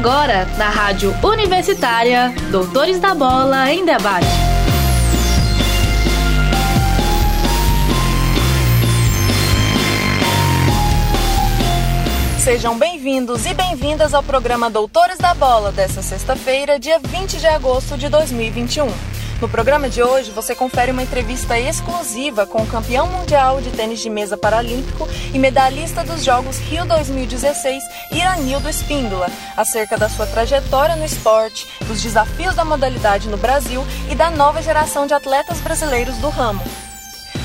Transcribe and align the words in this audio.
Agora, 0.00 0.46
na 0.56 0.70
Rádio 0.70 1.14
Universitária, 1.22 2.32
Doutores 2.50 2.98
da 2.98 3.14
Bola 3.14 3.70
em 3.70 3.84
Debate. 3.84 4.24
Sejam 12.38 12.78
bem-vindos 12.78 13.44
e 13.44 13.52
bem-vindas 13.52 14.14
ao 14.14 14.22
programa 14.22 14.70
Doutores 14.70 15.18
da 15.18 15.34
Bola 15.34 15.70
desta 15.70 16.00
sexta-feira, 16.00 16.78
dia 16.78 16.98
20 16.98 17.36
de 17.36 17.46
agosto 17.46 17.98
de 17.98 18.08
2021. 18.08 19.19
No 19.40 19.48
programa 19.48 19.88
de 19.88 20.02
hoje, 20.02 20.30
você 20.30 20.54
confere 20.54 20.92
uma 20.92 21.02
entrevista 21.02 21.58
exclusiva 21.58 22.46
com 22.46 22.62
o 22.62 22.66
campeão 22.66 23.06
mundial 23.06 23.62
de 23.62 23.70
tênis 23.70 23.98
de 23.98 24.10
mesa 24.10 24.36
paralímpico 24.36 25.08
e 25.32 25.38
medalhista 25.38 26.04
dos 26.04 26.22
Jogos 26.22 26.58
Rio 26.58 26.84
2016, 26.84 27.82
Iranildo 28.12 28.68
Espíndola, 28.68 29.28
acerca 29.56 29.96
da 29.96 30.10
sua 30.10 30.26
trajetória 30.26 30.94
no 30.94 31.06
esporte, 31.06 31.66
dos 31.88 32.02
desafios 32.02 32.54
da 32.54 32.66
modalidade 32.66 33.30
no 33.30 33.38
Brasil 33.38 33.82
e 34.10 34.14
da 34.14 34.30
nova 34.30 34.60
geração 34.60 35.06
de 35.06 35.14
atletas 35.14 35.58
brasileiros 35.60 36.18
do 36.18 36.28
ramo. 36.28 36.89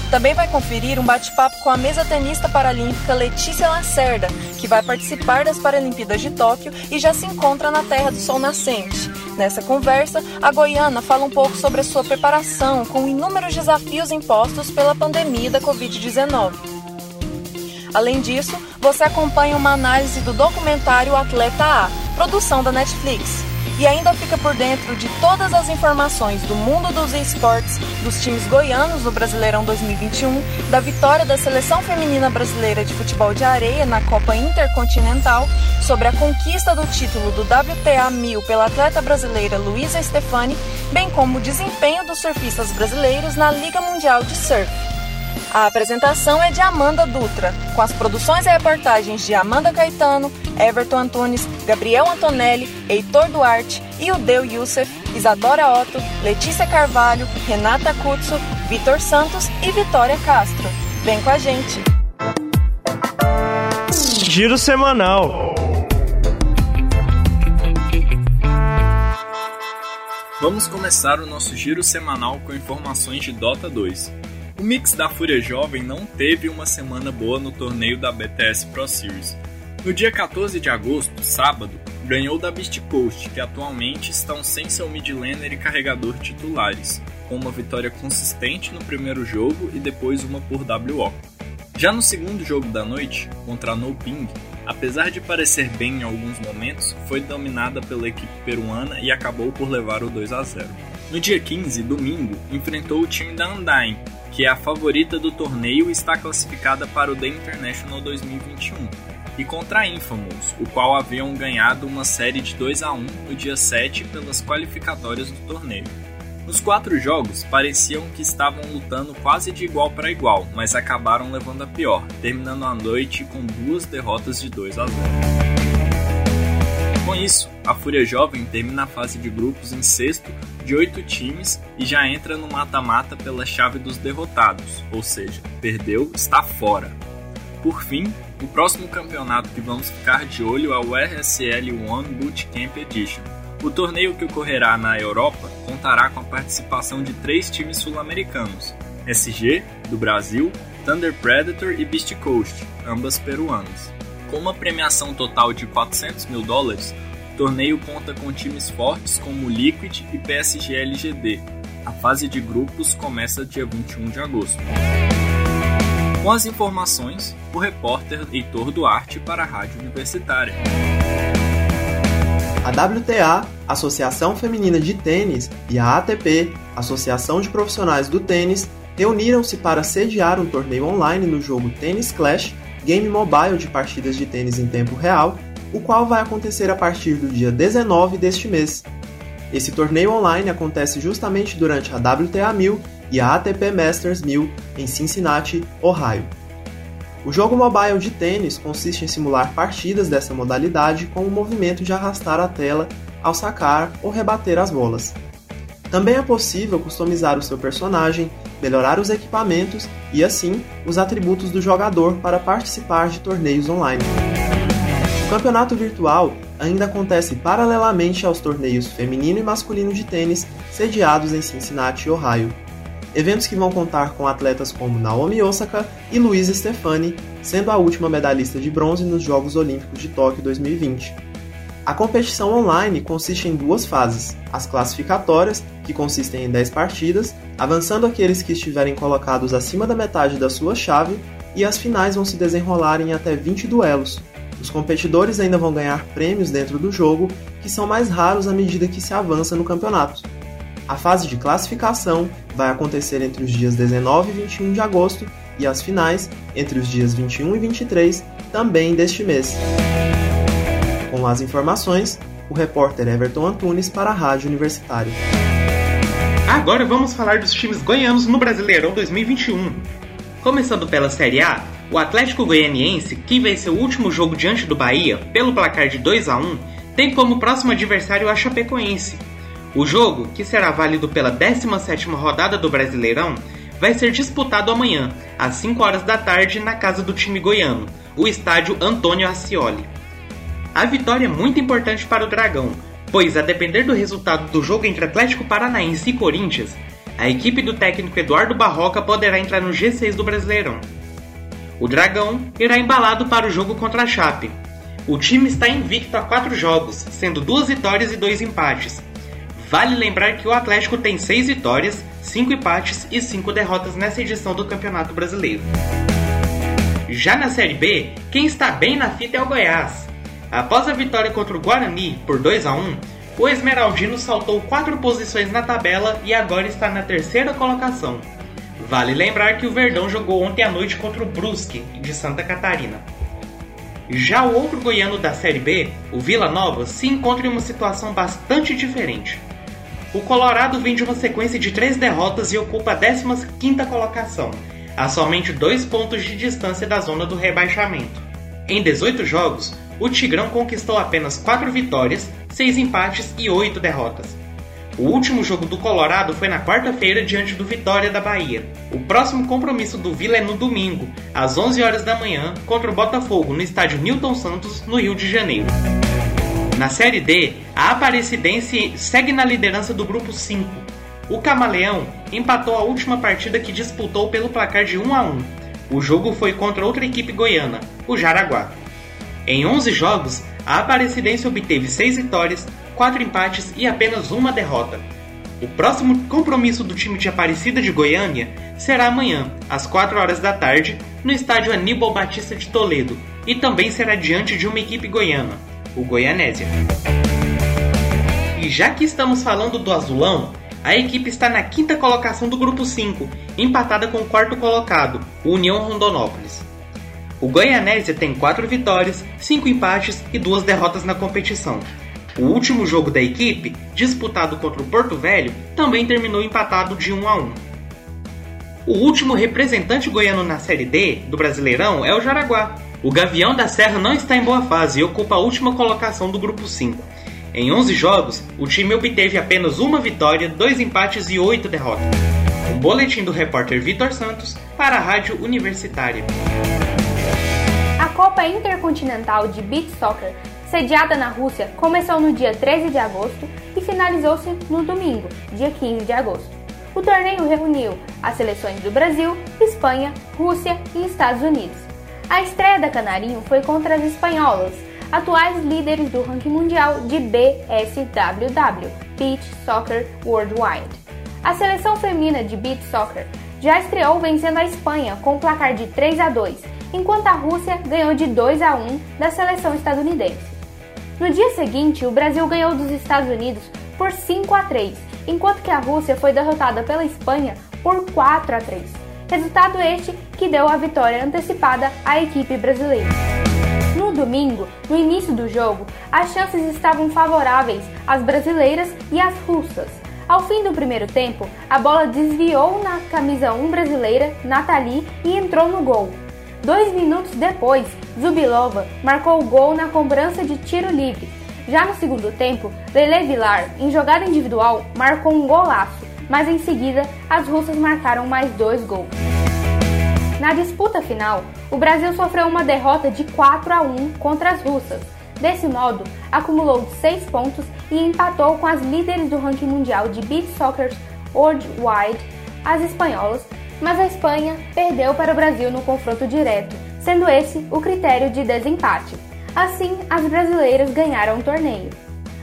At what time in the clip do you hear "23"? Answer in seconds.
257.59-258.23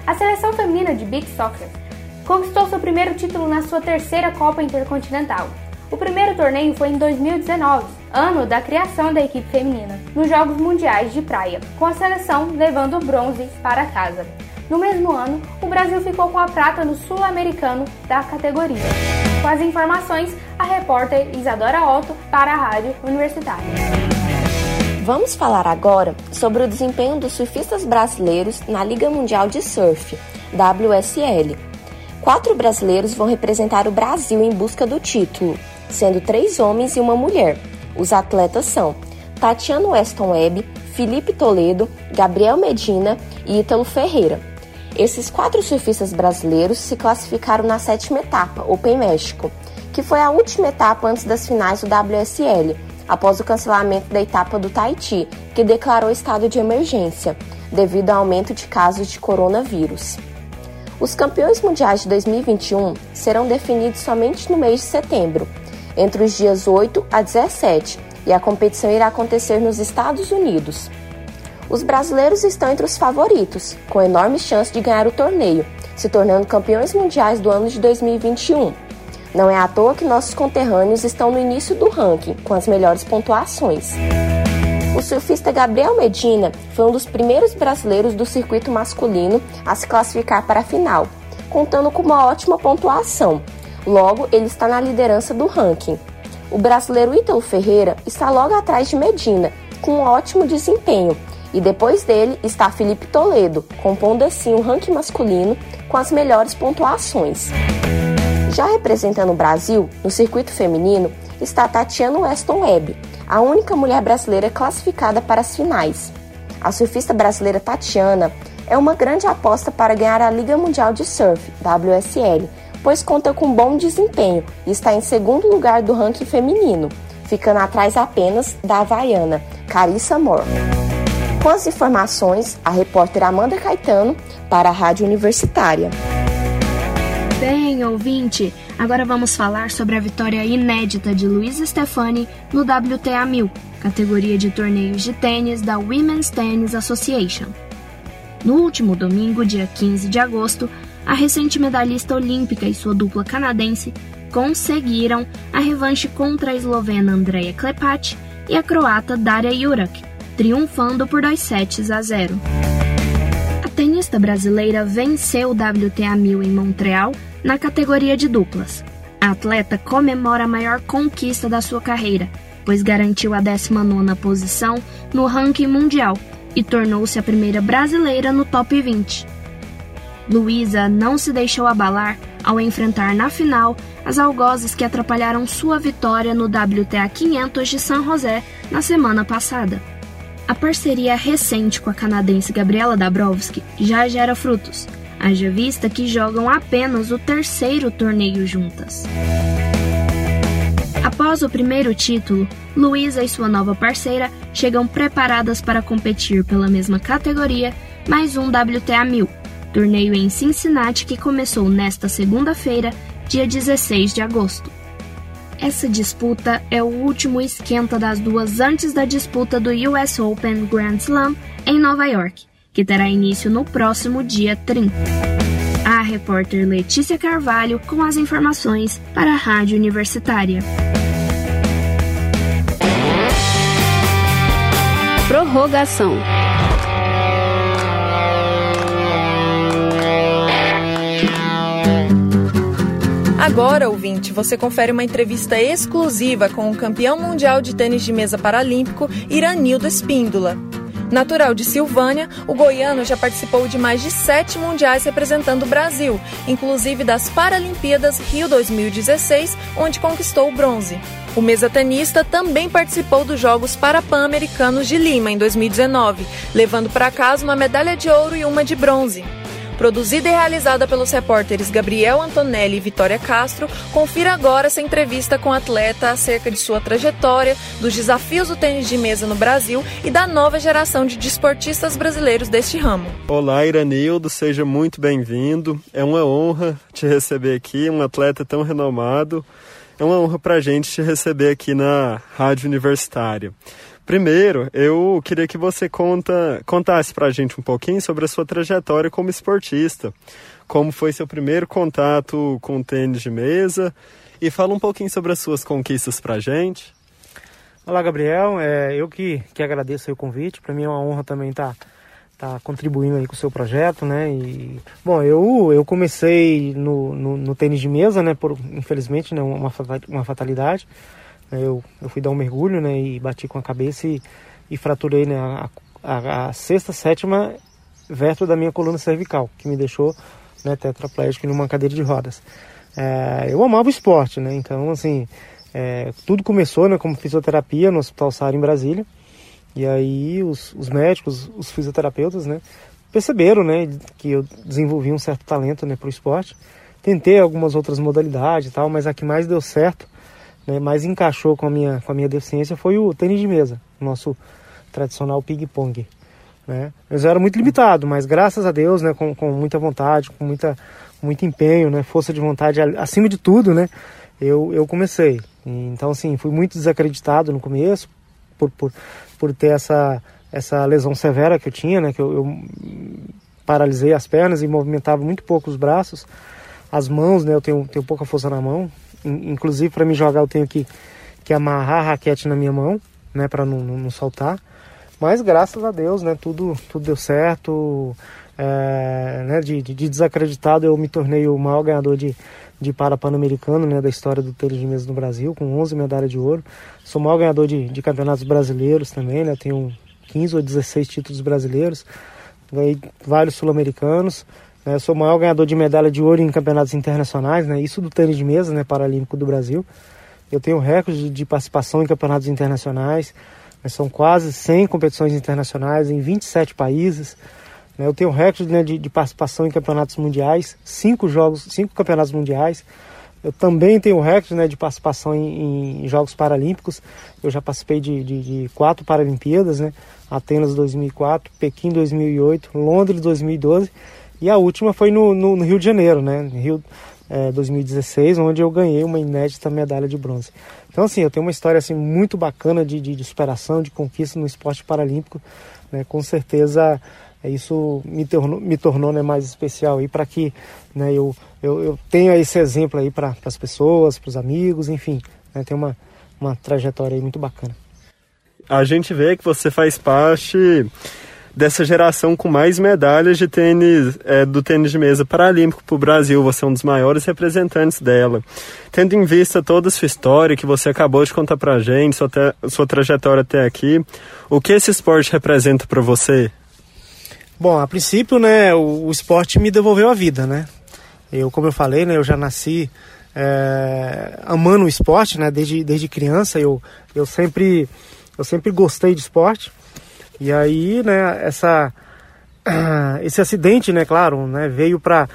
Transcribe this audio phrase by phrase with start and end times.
[0.06, 1.68] A seleção feminina de beach soccer
[2.32, 5.50] conquistou seu primeiro título na sua terceira Copa Intercontinental.
[5.90, 11.12] O primeiro torneio foi em 2019, ano da criação da equipe feminina, nos Jogos Mundiais
[11.12, 14.24] de Praia, com a seleção levando o bronze para casa.
[14.70, 18.80] No mesmo ano, o Brasil ficou com a prata no Sul-Americano da categoria.
[19.42, 23.62] Com as informações, a repórter Isadora Otto para a Rádio Universitária.
[25.04, 30.16] Vamos falar agora sobre o desempenho dos surfistas brasileiros na Liga Mundial de Surf,
[30.54, 31.71] WSL.
[32.22, 35.58] Quatro brasileiros vão representar o Brasil em busca do título,
[35.90, 37.58] sendo três homens e uma mulher.
[37.96, 38.94] Os atletas são
[39.40, 40.64] Tatiana Weston Webb,
[40.94, 44.38] Felipe Toledo, Gabriel Medina e Ítalo Ferreira.
[44.96, 49.50] Esses quatro surfistas brasileiros se classificaram na sétima etapa, Open México,
[49.92, 52.76] que foi a última etapa antes das finais do WSL,
[53.08, 55.26] após o cancelamento da etapa do Tahiti,
[55.56, 57.36] que declarou estado de emergência,
[57.72, 60.18] devido ao aumento de casos de coronavírus.
[61.02, 65.48] Os campeões mundiais de 2021 serão definidos somente no mês de setembro,
[65.96, 70.88] entre os dias 8 a 17, e a competição irá acontecer nos Estados Unidos.
[71.68, 75.66] Os brasileiros estão entre os favoritos, com enorme chance de ganhar o torneio,
[75.96, 78.72] se tornando campeões mundiais do ano de 2021.
[79.34, 83.02] Não é à toa que nossos conterrâneos estão no início do ranking, com as melhores
[83.02, 83.92] pontuações.
[85.02, 90.46] O surfista Gabriel Medina foi um dos primeiros brasileiros do circuito masculino a se classificar
[90.46, 91.08] para a final,
[91.50, 93.42] contando com uma ótima pontuação.
[93.84, 95.98] Logo, ele está na liderança do ranking.
[96.52, 101.16] O brasileiro Ítalo Ferreira está logo atrás de Medina, com um ótimo desempenho,
[101.52, 105.56] e depois dele está Felipe Toledo, compondo assim o ranking masculino
[105.88, 107.50] com as melhores pontuações.
[108.54, 111.10] Já representando o Brasil, no circuito feminino,
[111.42, 112.96] está Tatiana Weston Webb,
[113.26, 116.12] a única mulher brasileira classificada para as finais.
[116.60, 118.32] A surfista brasileira Tatiana
[118.66, 122.48] é uma grande aposta para ganhar a Liga Mundial de Surf, WSL,
[122.82, 126.88] pois conta com bom desempenho e está em segundo lugar do ranking feminino,
[127.24, 130.46] ficando atrás apenas da havaiana, Carissa Moore.
[131.42, 134.16] Com as informações, a repórter Amanda Caetano
[134.48, 135.90] para a Rádio Universitária
[137.42, 138.54] bem, ouvinte?
[138.78, 144.48] Agora vamos falar sobre a vitória inédita de Luiz Stefani no WTA 1000, categoria de
[144.52, 147.46] torneios de tênis da Women's Tennis Association.
[148.44, 150.70] No último domingo, dia 15 de agosto,
[151.04, 153.92] a recente medalhista olímpica e sua dupla canadense
[154.30, 158.16] conseguiram a revanche contra a eslovena Andrea Klepat
[158.48, 160.00] e a croata Daria Jurak,
[160.36, 162.40] triunfando por 2 sets a 0.
[163.64, 167.10] A tenista brasileira venceu o WTA 1000 em Montreal
[167.42, 168.84] na categoria de duplas.
[169.20, 172.28] A atleta comemora a maior conquista da sua carreira,
[172.64, 174.76] pois garantiu a 19ª posição
[175.12, 176.18] no ranking mundial
[176.54, 179.26] e tornou-se a primeira brasileira no top 20.
[180.30, 186.34] Luísa não se deixou abalar ao enfrentar na final as algozes que atrapalharam sua vitória
[186.34, 189.80] no WTA 500 de San José na semana passada.
[190.46, 194.88] A parceria recente com a canadense Gabriela Dabrowski já gera frutos,
[195.22, 199.04] haja vista que jogam apenas o terceiro torneio juntas.
[201.04, 206.98] Após o primeiro título, Luísa e sua nova parceira chegam preparadas para competir pela mesma
[206.98, 207.72] categoria
[208.08, 209.28] mais um WTA 1000,
[209.72, 212.90] torneio em Cincinnati que começou nesta segunda-feira,
[213.28, 214.70] dia 16 de agosto.
[215.60, 220.96] Essa disputa é o último esquenta das duas antes da disputa do US Open Grand
[220.96, 224.92] Slam em Nova York, que terá início no próximo dia 30.
[225.84, 230.60] A repórter Letícia Carvalho com as informações para a Rádio Universitária.
[235.28, 236.16] Prorrogação.
[243.38, 248.38] Agora, ouvinte, você confere uma entrevista exclusiva com o campeão mundial de tênis de mesa
[248.38, 250.56] paralímpico Iranildo Espíndola.
[251.12, 256.18] Natural de Silvânia, o goiano já participou de mais de sete mundiais representando o Brasil,
[256.48, 260.98] inclusive das Paralimpíadas Rio 2016, onde conquistou o bronze.
[261.36, 267.54] O mesa-tenista também participou dos Jogos Parapan-Americanos de Lima em 2019, levando para casa uma
[267.54, 269.22] medalha de ouro e uma de bronze.
[269.76, 275.50] Produzida e realizada pelos repórteres Gabriel Antonelli e Vitória Castro, confira agora essa entrevista com
[275.50, 280.10] o atleta acerca de sua trajetória, dos desafios do tênis de mesa no Brasil e
[280.10, 283.06] da nova geração de desportistas brasileiros deste ramo.
[283.28, 285.80] Olá, Iranildo, seja muito bem-vindo.
[285.92, 289.44] É uma honra te receber aqui, um atleta tão renomado.
[289.98, 293.52] É uma honra para a gente te receber aqui na Rádio Universitária.
[294.04, 298.44] Primeiro, eu queria que você conta, contasse para a gente um pouquinho sobre a sua
[298.44, 300.12] trajetória como esportista.
[300.66, 303.94] Como foi seu primeiro contato com o tênis de mesa
[304.40, 306.92] e fala um pouquinho sobre as suas conquistas para a gente.
[307.86, 308.60] Olá, Gabriel.
[308.60, 310.60] É, eu que, que agradeço o convite.
[310.60, 311.76] Para mim é uma honra também estar
[312.36, 314.30] tá, tá contribuindo aí com o seu projeto, né?
[314.30, 318.34] E, bom, eu, eu comecei no, no, no tênis de mesa, né?
[318.34, 319.42] Por, infelizmente, né?
[319.42, 319.72] Uma,
[320.08, 320.88] uma fatalidade.
[321.52, 324.20] Eu, eu fui dar um mergulho, né, e bati com a cabeça e,
[324.70, 325.68] e fraturei né, a,
[326.02, 327.54] a, a sexta, sétima
[328.08, 330.14] vértebra da minha coluna cervical, que me deixou
[330.64, 332.42] né, tetraplégico numa cadeira de rodas.
[332.96, 334.54] É, eu amava o esporte, né?
[334.54, 335.26] Então, assim,
[335.72, 339.06] é, tudo começou né, como fisioterapia no Hospital Sara em Brasília.
[339.74, 342.60] E aí os, os, médicos, os fisioterapeutas, né,
[343.10, 346.54] perceberam, né, que eu desenvolvi um certo talento, né, para o esporte.
[347.02, 350.06] Tentei algumas outras modalidades e tal, mas a que mais deu certo,
[350.66, 353.80] né, mais encaixou com a minha, com a minha deficiência foi o tênis de mesa,
[354.00, 354.36] nosso
[354.90, 356.06] tradicional ping-pong.
[356.66, 356.92] Né?
[357.10, 360.76] Eu era muito limitado, mas graças a Deus, né, com, com muita vontade, com muita,
[361.22, 363.88] muito empenho, né, força de vontade acima de tudo, né,
[364.40, 365.40] eu, eu comecei.
[365.64, 368.08] Então, assim, fui muito desacreditado no começo
[368.58, 368.92] por, por,
[369.38, 372.58] por ter essa, essa lesão severa que eu tinha, né, que eu, eu
[373.64, 376.26] paralisei as pernas e movimentava muito pouco os braços.
[376.90, 378.90] As mãos, né, eu tenho, tenho pouca força na mão.
[379.24, 380.86] Inclusive, para me jogar, eu tenho que,
[381.44, 383.00] que amarrar a raquete na minha mão,
[383.34, 384.58] né, para não, não, não soltar.
[385.20, 388.16] Mas graças a Deus, né, tudo, tudo deu certo.
[388.58, 392.36] É, né, de, de, desacreditado, eu me tornei o maior ganhador de,
[392.80, 396.30] de para pan-americano né, da história do tênis de mesa no Brasil, com 11 medalhas
[396.30, 396.62] de ouro.
[397.04, 399.92] Sou o maior ganhador de, de campeonatos brasileiros também, né, tenho
[400.28, 402.04] 15 ou 16 títulos brasileiros,
[402.72, 404.44] ganhei vários sul-americanos.
[404.84, 408.10] Né, sou o maior ganhador de medalha de ouro em campeonatos internacionais, né, isso do
[408.10, 409.86] tênis de mesa né, paralímpico do Brasil.
[410.50, 413.32] Eu tenho recorde de participação em campeonatos internacionais.
[413.88, 417.36] São quase 100 competições internacionais em 27 países.
[417.96, 418.06] Né?
[418.06, 422.84] Eu tenho recorde né, de, de, participação em campeonatos mundiais, cinco jogos, cinco campeonatos mundiais.
[423.42, 427.02] Eu também tenho recorde né, de participação em, em, Jogos Paralímpicos.
[427.42, 429.92] Eu já participei de, de, de, quatro Paralimpíadas, né?
[430.30, 433.90] Atenas 2004, Pequim 2008, Londres 2012
[434.42, 436.42] e a última foi no, no, no Rio de Janeiro, né?
[436.52, 436.82] Rio
[437.30, 440.50] é, 2016, onde eu ganhei uma inédita medalha de bronze.
[440.90, 444.40] Então, assim, eu tenho uma história assim, muito bacana de, de, de superação, de conquista
[444.40, 445.40] no esporte paralímpico.
[445.92, 446.04] Né?
[446.08, 447.00] Com certeza,
[447.40, 450.52] é, isso me tornou, me tornou né, mais especial aí para que
[450.92, 455.22] né, eu, eu, eu tenha esse exemplo aí para as pessoas, para os amigos, enfim.
[455.54, 455.62] Né?
[455.62, 455.96] Tem uma,
[456.40, 457.76] uma trajetória aí muito bacana.
[458.68, 460.84] A gente vê que você faz parte
[461.54, 465.98] dessa geração com mais medalhas de tênis, é, do tênis de mesa paralímpico para o
[465.98, 466.42] Brasil.
[466.42, 468.42] Você é um dos maiores representantes dela.
[468.90, 472.16] Tendo em vista toda a sua história que você acabou de contar para a gente,
[472.16, 472.30] sua,
[472.68, 474.04] sua trajetória até aqui,
[474.48, 476.50] o que esse esporte representa para você?
[477.60, 480.66] Bom, a princípio, né, o, o, esporte me devolveu a vida, né?
[481.32, 482.90] Eu, como eu falei, né, eu já nasci
[483.34, 485.50] é, amando o esporte, né?
[485.50, 486.82] Desde, desde criança, eu,
[487.14, 487.88] eu sempre
[488.36, 489.70] eu sempre gostei de esporte.
[490.42, 491.92] E aí, né, essa,
[493.22, 495.28] esse acidente, né, claro, né, veio para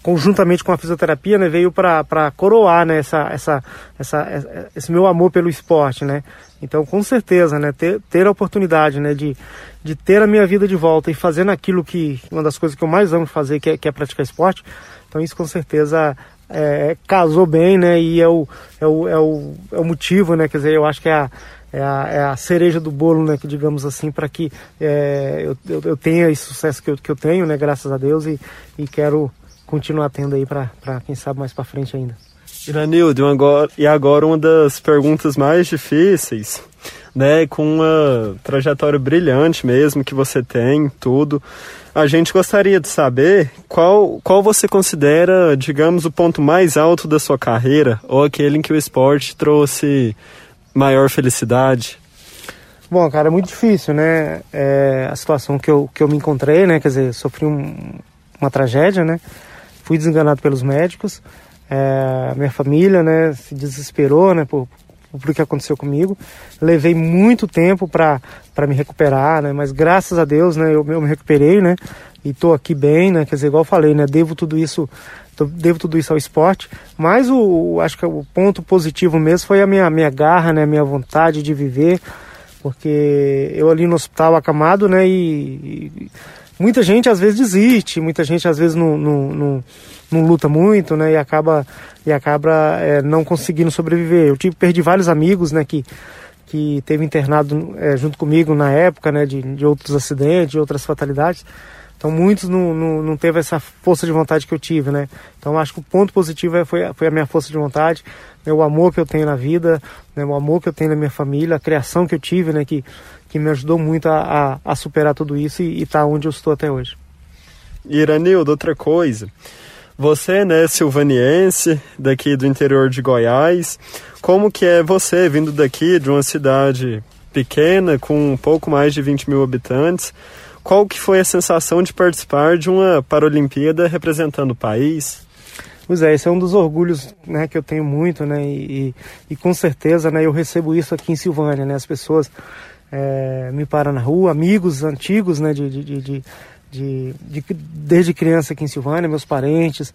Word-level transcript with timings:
conjuntamente 0.00 0.62
com 0.62 0.70
a 0.70 0.76
fisioterapia, 0.76 1.38
né, 1.38 1.48
veio 1.48 1.72
para 1.72 2.30
coroar, 2.36 2.86
né, 2.86 2.98
essa, 2.98 3.26
essa, 3.32 3.64
essa, 3.98 4.68
esse 4.76 4.92
meu 4.92 5.06
amor 5.06 5.32
pelo 5.32 5.48
esporte, 5.48 6.04
né. 6.04 6.22
Então, 6.62 6.86
com 6.86 7.02
certeza, 7.02 7.58
né, 7.58 7.72
ter, 7.72 8.00
ter 8.08 8.28
a 8.28 8.30
oportunidade, 8.30 9.00
né, 9.00 9.12
de, 9.12 9.36
de 9.82 9.96
ter 9.96 10.22
a 10.22 10.26
minha 10.26 10.46
vida 10.46 10.68
de 10.68 10.76
volta 10.76 11.10
e 11.10 11.14
fazendo 11.14 11.50
aquilo 11.50 11.82
que, 11.82 12.20
uma 12.30 12.44
das 12.44 12.56
coisas 12.56 12.78
que 12.78 12.84
eu 12.84 12.88
mais 12.88 13.12
amo 13.12 13.26
fazer, 13.26 13.58
que 13.58 13.70
é, 13.70 13.76
que 13.76 13.88
é 13.88 13.92
praticar 13.92 14.22
esporte, 14.22 14.62
então 15.08 15.20
isso 15.20 15.34
com 15.34 15.46
certeza 15.46 16.16
é, 16.48 16.96
casou 17.08 17.46
bem, 17.46 17.76
né, 17.76 18.00
e 18.00 18.20
é 18.20 18.28
o, 18.28 18.46
é 18.80 18.86
o, 18.86 19.08
é 19.08 19.18
o, 19.18 19.54
é 19.72 19.78
o 19.80 19.84
motivo, 19.84 20.36
né, 20.36 20.46
quer 20.46 20.58
dizer, 20.58 20.74
eu 20.74 20.84
acho 20.84 21.02
que 21.02 21.08
é 21.08 21.14
a, 21.14 21.30
é 21.74 21.82
a, 21.82 22.08
é 22.08 22.24
a 22.24 22.36
cereja 22.36 22.78
do 22.78 22.90
bolo, 22.90 23.24
né, 23.24 23.36
que 23.36 23.48
digamos 23.48 23.84
assim, 23.84 24.12
para 24.12 24.28
que 24.28 24.50
é, 24.80 25.42
eu, 25.44 25.56
eu, 25.68 25.82
eu, 25.84 25.96
tenha 25.96 26.30
esse 26.30 26.42
sucesso 26.42 26.80
que 26.80 26.90
eu, 26.92 26.96
que 26.96 27.10
eu 27.10 27.16
tenho, 27.16 27.44
né, 27.44 27.56
graças 27.56 27.90
a 27.90 27.98
Deus, 27.98 28.26
e, 28.26 28.38
e 28.78 28.86
quero 28.86 29.28
continuar 29.66 30.08
tendo 30.08 30.36
aí 30.36 30.46
para 30.46 30.70
quem 31.04 31.16
sabe 31.16 31.40
mais 31.40 31.52
para 31.52 31.64
frente 31.64 31.96
ainda. 31.96 32.16
Iranildo, 32.68 33.26
agora, 33.26 33.68
e 33.76 33.88
agora 33.88 34.24
uma 34.24 34.38
das 34.38 34.78
perguntas 34.78 35.36
mais 35.36 35.66
difíceis, 35.66 36.62
né, 37.12 37.44
com 37.48 37.76
uma 37.76 38.36
trajetória 38.44 38.98
brilhante 38.98 39.66
mesmo 39.66 40.04
que 40.04 40.14
você 40.14 40.44
tem, 40.44 40.88
tudo. 41.00 41.42
A 41.92 42.06
gente 42.06 42.32
gostaria 42.32 42.78
de 42.78 42.88
saber 42.88 43.50
qual, 43.68 44.20
qual 44.22 44.44
você 44.44 44.68
considera, 44.68 45.56
digamos, 45.56 46.04
o 46.04 46.10
ponto 46.10 46.40
mais 46.40 46.76
alto 46.76 47.08
da 47.08 47.18
sua 47.18 47.38
carreira 47.38 48.00
ou 48.04 48.22
aquele 48.22 48.58
em 48.58 48.62
que 48.62 48.72
o 48.72 48.76
esporte 48.76 49.36
trouxe 49.36 50.16
maior 50.74 51.08
felicidade? 51.08 51.98
Bom, 52.90 53.08
cara, 53.10 53.28
é 53.28 53.30
muito 53.30 53.46
difícil, 53.46 53.94
né? 53.94 54.42
É 54.52 55.08
a 55.10 55.16
situação 55.16 55.58
que 55.58 55.70
eu, 55.70 55.88
que 55.94 56.02
eu 56.02 56.08
me 56.08 56.16
encontrei, 56.16 56.66
né? 56.66 56.80
Quer 56.80 56.88
dizer, 56.88 57.14
sofri 57.14 57.46
um, 57.46 57.98
uma 58.40 58.50
tragédia, 58.50 59.04
né? 59.04 59.18
Fui 59.82 59.96
desenganado 59.96 60.42
pelos 60.42 60.62
médicos. 60.62 61.22
É, 61.68 62.34
minha 62.36 62.50
família, 62.50 63.02
né, 63.02 63.32
se 63.32 63.54
desesperou, 63.54 64.34
né, 64.34 64.44
por, 64.44 64.68
por 65.10 65.34
que 65.34 65.40
aconteceu 65.40 65.76
comigo. 65.76 66.16
Levei 66.60 66.94
muito 66.94 67.46
tempo 67.46 67.88
para 67.88 68.20
me 68.68 68.74
recuperar, 68.74 69.42
né, 69.42 69.52
mas 69.52 69.72
graças 69.72 70.18
a 70.18 70.24
Deus, 70.24 70.56
né, 70.56 70.74
eu, 70.74 70.84
eu 70.86 71.00
me 71.00 71.08
recuperei, 71.08 71.60
né, 71.60 71.74
e 72.24 72.30
estou 72.30 72.52
aqui 72.54 72.74
bem, 72.74 73.10
né, 73.10 73.24
quer 73.24 73.36
dizer, 73.36 73.46
igual 73.48 73.62
eu 73.62 73.66
falei, 73.66 73.94
né, 73.94 74.06
devo 74.06 74.34
tudo 74.34 74.58
isso 74.58 74.88
devo 75.42 75.78
tudo 75.78 75.98
isso 75.98 76.12
ao 76.12 76.16
esporte, 76.16 76.68
mas 76.96 77.28
o, 77.28 77.80
acho 77.80 77.98
que 77.98 78.06
o 78.06 78.24
ponto 78.32 78.62
positivo 78.62 79.18
mesmo 79.18 79.46
foi 79.46 79.60
a 79.60 79.66
minha, 79.66 79.88
minha 79.90 80.10
garra, 80.10 80.52
né, 80.52 80.64
minha 80.64 80.84
vontade 80.84 81.42
de 81.42 81.52
viver, 81.52 82.00
porque 82.62 83.52
eu 83.54 83.70
ali 83.70 83.86
no 83.86 83.96
hospital 83.96 84.36
acamado, 84.36 84.88
né, 84.88 85.06
e, 85.06 85.90
e 86.00 86.10
muita 86.58 86.82
gente 86.82 87.08
às 87.08 87.18
vezes 87.18 87.38
desiste, 87.38 88.00
muita 88.00 88.24
gente 88.24 88.46
às 88.46 88.58
vezes 88.58 88.74
não, 88.74 88.96
não, 88.96 89.32
não, 89.32 89.64
não 90.10 90.26
luta 90.26 90.48
muito, 90.48 90.96
né, 90.96 91.12
e 91.12 91.16
acaba, 91.16 91.66
e 92.06 92.12
acaba 92.12 92.78
é, 92.80 93.02
não 93.02 93.24
conseguindo 93.24 93.70
sobreviver. 93.70 94.28
Eu 94.28 94.36
tive, 94.36 94.54
perdi 94.54 94.80
vários 94.80 95.08
amigos, 95.08 95.52
né, 95.52 95.64
que, 95.64 95.84
que 96.46 96.82
teve 96.86 97.04
internado 97.04 97.74
é, 97.78 97.96
junto 97.96 98.16
comigo 98.16 98.54
na 98.54 98.70
época, 98.70 99.10
né, 99.10 99.26
de, 99.26 99.42
de 99.42 99.66
outros 99.66 99.94
acidentes, 99.94 100.52
de 100.52 100.58
outras 100.58 100.84
fatalidades, 100.84 101.44
então 102.04 102.12
muitos 102.12 102.50
não, 102.50 102.74
não, 102.74 103.02
não 103.02 103.16
teve 103.16 103.40
essa 103.40 103.58
força 103.58 104.04
de 104.04 104.12
vontade 104.12 104.46
que 104.46 104.52
eu 104.52 104.58
tive, 104.58 104.90
né? 104.90 105.08
Então 105.38 105.58
acho 105.58 105.72
que 105.72 105.80
o 105.80 105.82
ponto 105.82 106.12
positivo 106.12 106.54
é, 106.54 106.62
foi, 106.62 106.82
foi 106.92 107.06
a 107.06 107.10
minha 107.10 107.24
força 107.24 107.48
de 107.48 107.56
vontade, 107.56 108.04
né? 108.44 108.52
o 108.52 108.60
amor 108.60 108.92
que 108.92 109.00
eu 109.00 109.06
tenho 109.06 109.24
na 109.24 109.34
vida, 109.34 109.82
né? 110.14 110.22
o 110.22 110.34
amor 110.34 110.60
que 110.60 110.68
eu 110.68 110.72
tenho 110.74 110.90
na 110.90 110.96
minha 110.96 111.08
família, 111.08 111.56
a 111.56 111.58
criação 111.58 112.06
que 112.06 112.14
eu 112.14 112.18
tive, 112.18 112.52
né? 112.52 112.62
Que, 112.62 112.84
que 113.30 113.38
me 113.38 113.48
ajudou 113.48 113.78
muito 113.78 114.06
a, 114.06 114.58
a, 114.62 114.72
a 114.72 114.76
superar 114.76 115.14
tudo 115.14 115.34
isso 115.34 115.62
e 115.62 115.80
estar 115.80 116.00
tá 116.00 116.04
onde 116.04 116.28
eu 116.28 116.30
estou 116.30 116.52
até 116.52 116.70
hoje. 116.70 116.94
Iranildo, 117.88 118.50
outra 118.50 118.76
coisa. 118.76 119.26
Você, 119.96 120.44
né, 120.44 120.66
silvaniense, 120.68 121.80
daqui 121.98 122.36
do 122.36 122.46
interior 122.46 122.90
de 122.90 123.00
Goiás, 123.00 123.78
como 124.20 124.52
que 124.52 124.66
é 124.66 124.82
você 124.82 125.26
vindo 125.26 125.50
daqui 125.50 125.98
de 125.98 126.10
uma 126.10 126.22
cidade 126.22 127.02
pequena, 127.32 127.98
com 127.98 128.34
um 128.34 128.36
pouco 128.36 128.70
mais 128.70 128.92
de 128.92 129.00
20 129.00 129.30
mil 129.30 129.42
habitantes. 129.42 130.12
Qual 130.64 130.86
que 130.86 130.98
foi 130.98 131.20
a 131.20 131.24
sensação 131.24 131.82
de 131.82 131.92
participar 131.92 132.56
de 132.56 132.70
uma 132.70 133.02
Paralimpíada 133.02 133.86
representando 133.86 134.52
o 134.52 134.56
país? 134.56 135.26
Pois 135.86 136.00
é, 136.00 136.14
esse 136.14 136.26
é 136.26 136.30
um 136.30 136.38
dos 136.38 136.54
orgulhos 136.54 137.14
né, 137.26 137.46
que 137.46 137.58
eu 137.58 137.62
tenho 137.62 137.84
muito, 137.84 138.24
né, 138.24 138.42
e, 138.42 138.94
e, 139.28 139.36
com 139.36 139.52
certeza 139.52 140.10
né, 140.10 140.24
eu 140.24 140.32
recebo 140.32 140.74
isso 140.74 140.94
aqui 140.94 141.12
em 141.12 141.16
Silvânia, 141.16 141.66
né, 141.66 141.74
as 141.74 141.84
pessoas 141.84 142.30
é, 142.90 143.50
me 143.52 143.66
param 143.66 143.92
na 143.92 144.00
rua, 144.00 144.30
amigos 144.30 144.82
antigos, 144.82 145.38
né, 145.38 145.52
de, 145.52 145.68
de, 145.68 146.00
de, 146.00 146.24
de, 146.70 147.14
desde 147.50 148.14
criança 148.14 148.54
aqui 148.54 148.64
em 148.64 148.68
Silvânia, 148.68 149.06
meus 149.06 149.26
parentes, 149.26 149.92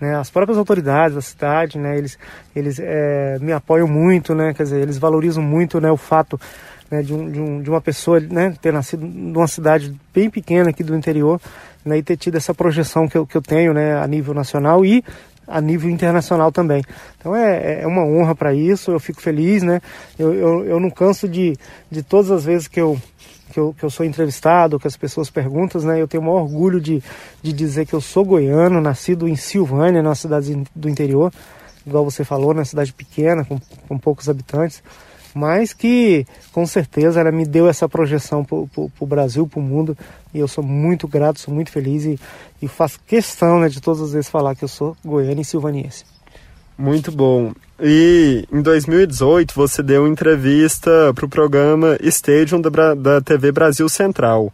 né, 0.00 0.14
as 0.14 0.30
próprias 0.30 0.56
autoridades 0.56 1.16
da 1.16 1.20
cidade, 1.20 1.76
né, 1.76 1.98
eles, 1.98 2.16
eles 2.54 2.78
é, 2.78 3.38
me 3.40 3.52
apoiam 3.52 3.88
muito, 3.88 4.36
né, 4.36 4.54
quer 4.54 4.62
dizer, 4.62 4.80
eles 4.80 4.98
valorizam 4.98 5.42
muito 5.42 5.80
né, 5.80 5.90
o 5.90 5.96
fato 5.96 6.40
né, 6.92 7.00
de, 7.02 7.14
um, 7.14 7.30
de, 7.30 7.40
um, 7.40 7.62
de 7.62 7.70
uma 7.70 7.80
pessoa 7.80 8.20
né, 8.20 8.54
ter 8.60 8.70
nascido 8.70 9.06
numa 9.06 9.46
cidade 9.46 9.98
bem 10.12 10.28
pequena 10.28 10.68
aqui 10.68 10.84
do 10.84 10.94
interior 10.94 11.40
né, 11.82 11.96
e 11.96 12.02
ter 12.02 12.18
tido 12.18 12.36
essa 12.36 12.52
projeção 12.52 13.08
que 13.08 13.16
eu, 13.16 13.26
que 13.26 13.34
eu 13.34 13.40
tenho 13.40 13.72
né, 13.72 13.98
a 13.98 14.06
nível 14.06 14.34
nacional 14.34 14.84
e 14.84 15.02
a 15.48 15.58
nível 15.58 15.88
internacional 15.88 16.52
também. 16.52 16.84
Então 17.18 17.34
é, 17.34 17.80
é 17.80 17.86
uma 17.86 18.04
honra 18.04 18.34
para 18.34 18.52
isso, 18.52 18.90
eu 18.90 19.00
fico 19.00 19.22
feliz, 19.22 19.62
né? 19.62 19.80
Eu, 20.18 20.34
eu, 20.34 20.64
eu, 20.66 20.80
não 20.80 20.90
canso 20.90 21.26
de, 21.26 21.56
de 21.90 22.02
todas 22.02 22.30
as 22.30 22.44
vezes 22.44 22.68
que 22.68 22.80
eu, 22.80 23.00
que 23.52 23.58
eu, 23.58 23.74
que 23.76 23.82
eu 23.82 23.90
sou 23.90 24.06
entrevistado, 24.06 24.78
que 24.78 24.86
as 24.86 24.96
pessoas 24.96 25.30
perguntam, 25.30 25.80
né? 25.82 26.00
Eu 26.00 26.06
tenho 26.06 26.22
o 26.22 26.26
maior 26.26 26.42
orgulho 26.42 26.80
de, 26.80 27.02
de 27.42 27.52
dizer 27.52 27.86
que 27.86 27.94
eu 27.94 28.00
sou 28.00 28.24
goiano, 28.24 28.80
nascido 28.80 29.26
em 29.26 29.34
Silvânia, 29.34 30.00
na 30.02 30.14
cidade 30.14 30.62
do 30.76 30.88
interior, 30.88 31.32
igual 31.84 32.04
você 32.04 32.22
falou, 32.22 32.54
na 32.54 32.64
cidade 32.64 32.92
pequena, 32.92 33.44
com, 33.44 33.58
com 33.88 33.98
poucos 33.98 34.28
habitantes 34.28 34.82
mas 35.34 35.72
que 35.72 36.26
com 36.52 36.66
certeza 36.66 37.20
ela 37.20 37.32
me 37.32 37.44
deu 37.44 37.68
essa 37.68 37.88
projeção 37.88 38.44
para 38.44 38.56
o 38.56 39.06
Brasil, 39.06 39.46
para 39.46 39.60
o 39.60 39.62
mundo, 39.62 39.96
e 40.32 40.38
eu 40.38 40.48
sou 40.48 40.62
muito 40.64 41.06
grato, 41.08 41.40
sou 41.40 41.52
muito 41.52 41.70
feliz 41.70 42.04
e, 42.04 42.18
e 42.60 42.68
faço 42.68 43.00
questão 43.06 43.60
né, 43.60 43.68
de 43.68 43.80
todas 43.80 44.00
as 44.00 44.12
vezes 44.12 44.30
falar 44.30 44.54
que 44.54 44.64
eu 44.64 44.68
sou 44.68 44.96
goiano 45.04 45.40
e 45.40 45.44
silvaniense. 45.44 46.04
Muito 46.78 47.12
bom. 47.12 47.52
E 47.80 48.46
em 48.52 48.62
2018 48.62 49.54
você 49.54 49.82
deu 49.82 50.06
entrevista 50.06 51.12
para 51.14 51.24
o 51.24 51.28
programa 51.28 51.96
Stadium 52.00 52.60
da, 52.60 52.94
da 52.94 53.20
TV 53.20 53.52
Brasil 53.52 53.88
Central 53.88 54.52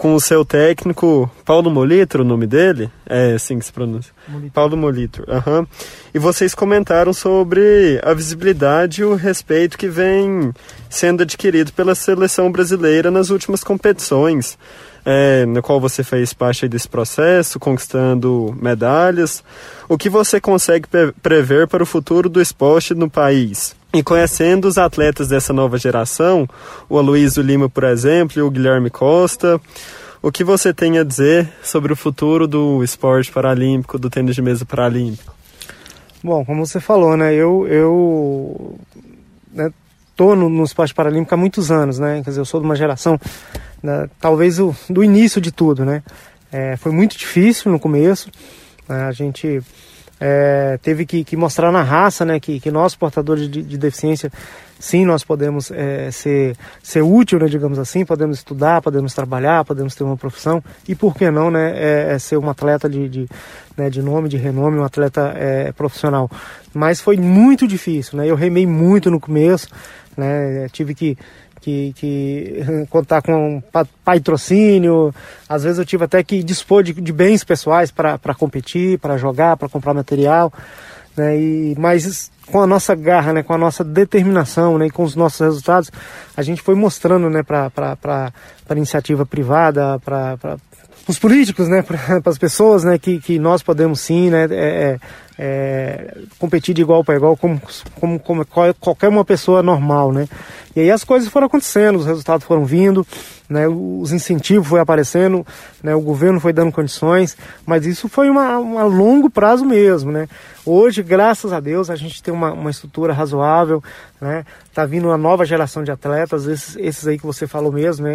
com 0.00 0.14
o 0.14 0.20
seu 0.20 0.46
técnico 0.46 1.30
Paulo 1.44 1.70
Molitro, 1.70 2.22
o 2.22 2.26
nome 2.26 2.46
dele? 2.46 2.90
É 3.04 3.34
assim 3.34 3.58
que 3.58 3.66
se 3.66 3.72
pronuncia. 3.72 4.10
Molitro. 4.26 4.50
Paulo 4.54 4.74
Molitro. 4.74 5.26
Uhum. 5.28 5.66
E 6.14 6.18
vocês 6.18 6.54
comentaram 6.54 7.12
sobre 7.12 8.00
a 8.02 8.14
visibilidade 8.14 9.02
e 9.02 9.04
o 9.04 9.14
respeito 9.14 9.76
que 9.76 9.88
vem 9.88 10.54
sendo 10.88 11.22
adquirido 11.22 11.70
pela 11.74 11.94
seleção 11.94 12.50
brasileira 12.50 13.10
nas 13.10 13.28
últimas 13.28 13.62
competições. 13.62 14.56
É, 15.04 15.44
no 15.44 15.60
qual 15.62 15.78
você 15.78 16.02
fez 16.02 16.32
parte 16.32 16.66
desse 16.66 16.88
processo, 16.88 17.60
conquistando 17.60 18.56
medalhas. 18.58 19.44
O 19.86 19.98
que 19.98 20.08
você 20.08 20.40
consegue 20.40 20.88
prever 21.20 21.68
para 21.68 21.82
o 21.82 21.86
futuro 21.86 22.30
do 22.30 22.40
esporte 22.40 22.94
no 22.94 23.10
país? 23.10 23.76
E 23.92 24.04
conhecendo 24.04 24.68
os 24.68 24.78
atletas 24.78 25.28
dessa 25.28 25.52
nova 25.52 25.76
geração, 25.76 26.48
o 26.88 26.96
Aloysio 26.96 27.42
Lima, 27.42 27.68
por 27.68 27.82
exemplo, 27.82 28.38
e 28.38 28.42
o 28.42 28.50
Guilherme 28.50 28.88
Costa, 28.88 29.60
o 30.22 30.30
que 30.30 30.44
você 30.44 30.72
tem 30.72 30.98
a 30.98 31.02
dizer 31.02 31.52
sobre 31.62 31.92
o 31.92 31.96
futuro 31.96 32.46
do 32.46 32.84
esporte 32.84 33.32
paralímpico, 33.32 33.98
do 33.98 34.08
tênis 34.08 34.36
de 34.36 34.42
mesa 34.42 34.64
paralímpico? 34.64 35.34
Bom, 36.22 36.44
como 36.44 36.64
você 36.64 36.78
falou, 36.78 37.16
né, 37.16 37.34
eu, 37.34 37.66
eu 37.66 38.78
né, 39.52 39.72
tô 40.14 40.36
no, 40.36 40.48
no 40.48 40.62
esporte 40.62 40.94
paralímpico 40.94 41.34
há 41.34 41.38
muitos 41.38 41.72
anos, 41.72 41.98
né, 41.98 42.22
quer 42.22 42.30
dizer, 42.30 42.40
eu 42.40 42.44
sou 42.44 42.60
de 42.60 42.66
uma 42.66 42.76
geração, 42.76 43.18
né, 43.82 44.08
talvez 44.20 44.60
o, 44.60 44.76
do 44.88 45.02
início 45.02 45.40
de 45.40 45.50
tudo, 45.50 45.84
né, 45.84 46.02
é, 46.52 46.76
foi 46.76 46.92
muito 46.92 47.16
difícil 47.16 47.72
no 47.72 47.80
começo, 47.80 48.30
né, 48.86 49.04
a 49.04 49.12
gente 49.12 49.62
é, 50.20 50.78
teve 50.82 51.06
que, 51.06 51.24
que, 51.24 51.34
mostrar 51.34 51.72
na 51.72 51.82
raça 51.82 52.26
né, 52.26 52.38
que, 52.38 52.60
que 52.60 52.70
nós, 52.70 52.94
portadores 52.94 53.48
de, 53.48 53.62
de 53.62 53.78
deficiência, 53.78 54.30
sim, 54.78 55.06
nós 55.06 55.24
podemos 55.24 55.70
é, 55.70 56.10
ser, 56.10 56.54
ser 56.82 57.00
útil, 57.02 57.38
né, 57.38 57.46
digamos 57.46 57.78
assim, 57.78 58.04
podemos 58.04 58.36
estudar, 58.36 58.82
podemos 58.82 59.14
trabalhar, 59.14 59.64
podemos 59.64 59.94
ter 59.94 60.04
uma 60.04 60.18
profissão 60.18 60.62
e, 60.86 60.94
por 60.94 61.16
que 61.16 61.30
não, 61.30 61.50
né, 61.50 61.72
é, 61.74 62.12
é 62.12 62.18
ser 62.18 62.36
um 62.36 62.50
atleta 62.50 62.88
de, 62.88 63.08
de, 63.08 63.28
né, 63.76 63.88
de 63.88 64.02
nome, 64.02 64.28
de 64.28 64.36
renome, 64.36 64.78
um 64.78 64.84
atleta 64.84 65.32
é, 65.34 65.72
profissional. 65.72 66.30
Mas 66.74 67.00
foi 67.00 67.16
muito 67.16 67.66
difícil, 67.66 68.18
né, 68.18 68.26
eu 68.26 68.36
remei 68.36 68.66
muito 68.66 69.10
no 69.10 69.18
começo, 69.18 69.68
né, 70.16 70.68
tive 70.70 70.94
que 70.94 71.16
que, 71.60 71.92
que 71.96 72.64
contar 72.90 73.22
com 73.22 73.62
patrocínio. 74.04 75.14
Às 75.48 75.64
vezes 75.64 75.78
eu 75.78 75.84
tive 75.84 76.04
até 76.04 76.22
que 76.22 76.42
dispor 76.42 76.82
de, 76.82 76.92
de 76.92 77.12
bens 77.12 77.44
pessoais 77.44 77.90
para 77.90 78.34
competir, 78.36 78.98
para 78.98 79.16
jogar, 79.16 79.56
para 79.56 79.68
comprar 79.68 79.94
material. 79.94 80.52
Né? 81.16 81.38
E, 81.38 81.74
mas 81.78 82.30
com 82.50 82.60
a 82.60 82.66
nossa 82.66 82.94
garra, 82.94 83.32
né, 83.32 83.42
com 83.42 83.52
a 83.52 83.58
nossa 83.58 83.84
determinação 83.84 84.76
né, 84.78 84.86
e 84.86 84.90
com 84.90 85.04
os 85.04 85.14
nossos 85.14 85.40
resultados, 85.40 85.90
a 86.36 86.42
gente 86.42 86.62
foi 86.62 86.74
mostrando 86.74 87.30
né, 87.30 87.42
para 87.42 87.70
a 88.68 88.74
iniciativa 88.74 89.24
privada, 89.24 89.98
para 90.00 90.58
os 91.10 91.18
políticos, 91.18 91.68
né, 91.68 91.82
para 91.82 92.20
as 92.24 92.38
pessoas, 92.38 92.84
né, 92.84 92.98
que, 92.98 93.20
que 93.20 93.38
nós 93.38 93.62
podemos 93.62 94.00
sim, 94.00 94.30
né, 94.30 94.46
é, 94.50 94.54
é, 94.56 94.98
é 95.38 96.14
competir 96.38 96.74
de 96.74 96.82
igual 96.82 97.04
para 97.04 97.16
igual 97.16 97.36
como, 97.36 97.60
como, 97.98 98.18
como 98.18 98.46
qualquer 98.78 99.08
uma 99.08 99.24
pessoa 99.24 99.62
normal, 99.62 100.12
né. 100.12 100.28
E 100.74 100.80
aí 100.80 100.90
as 100.90 101.02
coisas 101.02 101.28
foram 101.28 101.48
acontecendo, 101.48 101.96
os 101.96 102.06
resultados 102.06 102.46
foram 102.46 102.64
vindo, 102.64 103.04
né, 103.48 103.66
os 103.66 104.12
incentivos 104.12 104.68
foram 104.68 104.82
aparecendo, 104.82 105.44
né, 105.82 105.94
o 105.94 106.00
governo 106.00 106.38
foi 106.38 106.52
dando 106.52 106.70
condições, 106.70 107.36
mas 107.66 107.84
isso 107.84 108.08
foi 108.08 108.30
uma, 108.30 108.58
uma 108.58 108.84
longo 108.84 109.28
prazo 109.28 109.64
mesmo, 109.64 110.12
né. 110.12 110.28
Hoje, 110.64 111.02
graças 111.02 111.52
a 111.52 111.58
Deus, 111.58 111.90
a 111.90 111.96
gente 111.96 112.22
tem 112.22 112.32
uma, 112.32 112.52
uma 112.52 112.70
estrutura 112.70 113.12
razoável, 113.12 113.82
né, 114.20 114.44
tá 114.72 114.86
vindo 114.86 115.08
uma 115.08 115.18
nova 115.18 115.44
geração 115.44 115.82
de 115.82 115.90
atletas, 115.90 116.46
esses, 116.46 116.76
esses 116.76 117.08
aí 117.08 117.18
que 117.18 117.26
você 117.26 117.48
falou 117.48 117.72
mesmo, 117.72 118.06
né, 118.06 118.14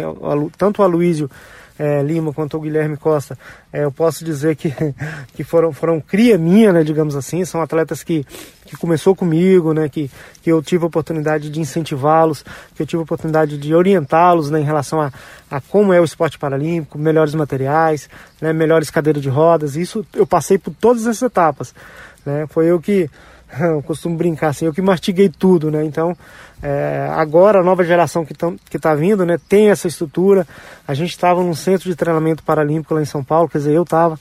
tanto 0.56 0.80
o 0.80 0.84
Aloysio 0.84 1.30
é, 1.78 2.02
Lima 2.02 2.32
quanto 2.32 2.56
o 2.56 2.60
Guilherme 2.60 2.96
Costa, 2.96 3.38
é, 3.72 3.84
eu 3.84 3.92
posso 3.92 4.24
dizer 4.24 4.56
que, 4.56 4.72
que 5.34 5.44
foram, 5.44 5.72
foram 5.72 6.00
cria 6.00 6.38
minha, 6.38 6.72
né, 6.72 6.82
digamos 6.82 7.14
assim, 7.14 7.44
são 7.44 7.60
atletas 7.60 8.02
que, 8.02 8.24
que 8.64 8.76
começou 8.76 9.14
comigo, 9.14 9.72
né, 9.72 9.88
que, 9.88 10.10
que 10.42 10.50
eu 10.50 10.62
tive 10.62 10.84
a 10.84 10.86
oportunidade 10.86 11.50
de 11.50 11.60
incentivá-los, 11.60 12.44
que 12.74 12.82
eu 12.82 12.86
tive 12.86 13.00
a 13.00 13.04
oportunidade 13.04 13.58
de 13.58 13.74
orientá-los 13.74 14.50
né, 14.50 14.60
em 14.60 14.64
relação 14.64 15.00
a, 15.00 15.12
a 15.50 15.60
como 15.60 15.92
é 15.92 16.00
o 16.00 16.04
esporte 16.04 16.38
paralímpico, 16.38 16.98
melhores 16.98 17.34
materiais, 17.34 18.08
né, 18.40 18.52
melhores 18.52 18.90
cadeiras 18.90 19.22
de 19.22 19.28
rodas, 19.28 19.76
isso 19.76 20.06
eu 20.14 20.26
passei 20.26 20.58
por 20.58 20.72
todas 20.74 21.02
essas 21.02 21.22
etapas. 21.22 21.74
Né, 22.24 22.46
foi 22.48 22.66
eu 22.66 22.80
que, 22.80 23.10
eu 23.60 23.82
costumo 23.82 24.16
brincar 24.16 24.48
assim, 24.48 24.66
eu 24.66 24.72
que 24.72 24.82
mastiguei 24.82 25.28
tudo, 25.28 25.70
né, 25.70 25.84
então 25.84 26.16
é, 26.62 27.08
agora 27.12 27.60
a 27.60 27.62
nova 27.62 27.84
geração 27.84 28.24
que 28.24 28.32
está 28.32 28.94
vindo 28.94 29.26
né, 29.26 29.38
tem 29.48 29.70
essa 29.70 29.86
estrutura. 29.86 30.46
A 30.88 30.94
gente 30.94 31.10
estava 31.10 31.42
num 31.42 31.54
centro 31.54 31.88
de 31.88 31.94
treinamento 31.94 32.42
paralímpico 32.42 32.94
lá 32.94 33.02
em 33.02 33.06
São 33.06 33.22
Paulo, 33.22 33.48
quer 33.48 33.58
dizer, 33.58 33.74
eu 33.74 33.82
estava, 33.82 34.18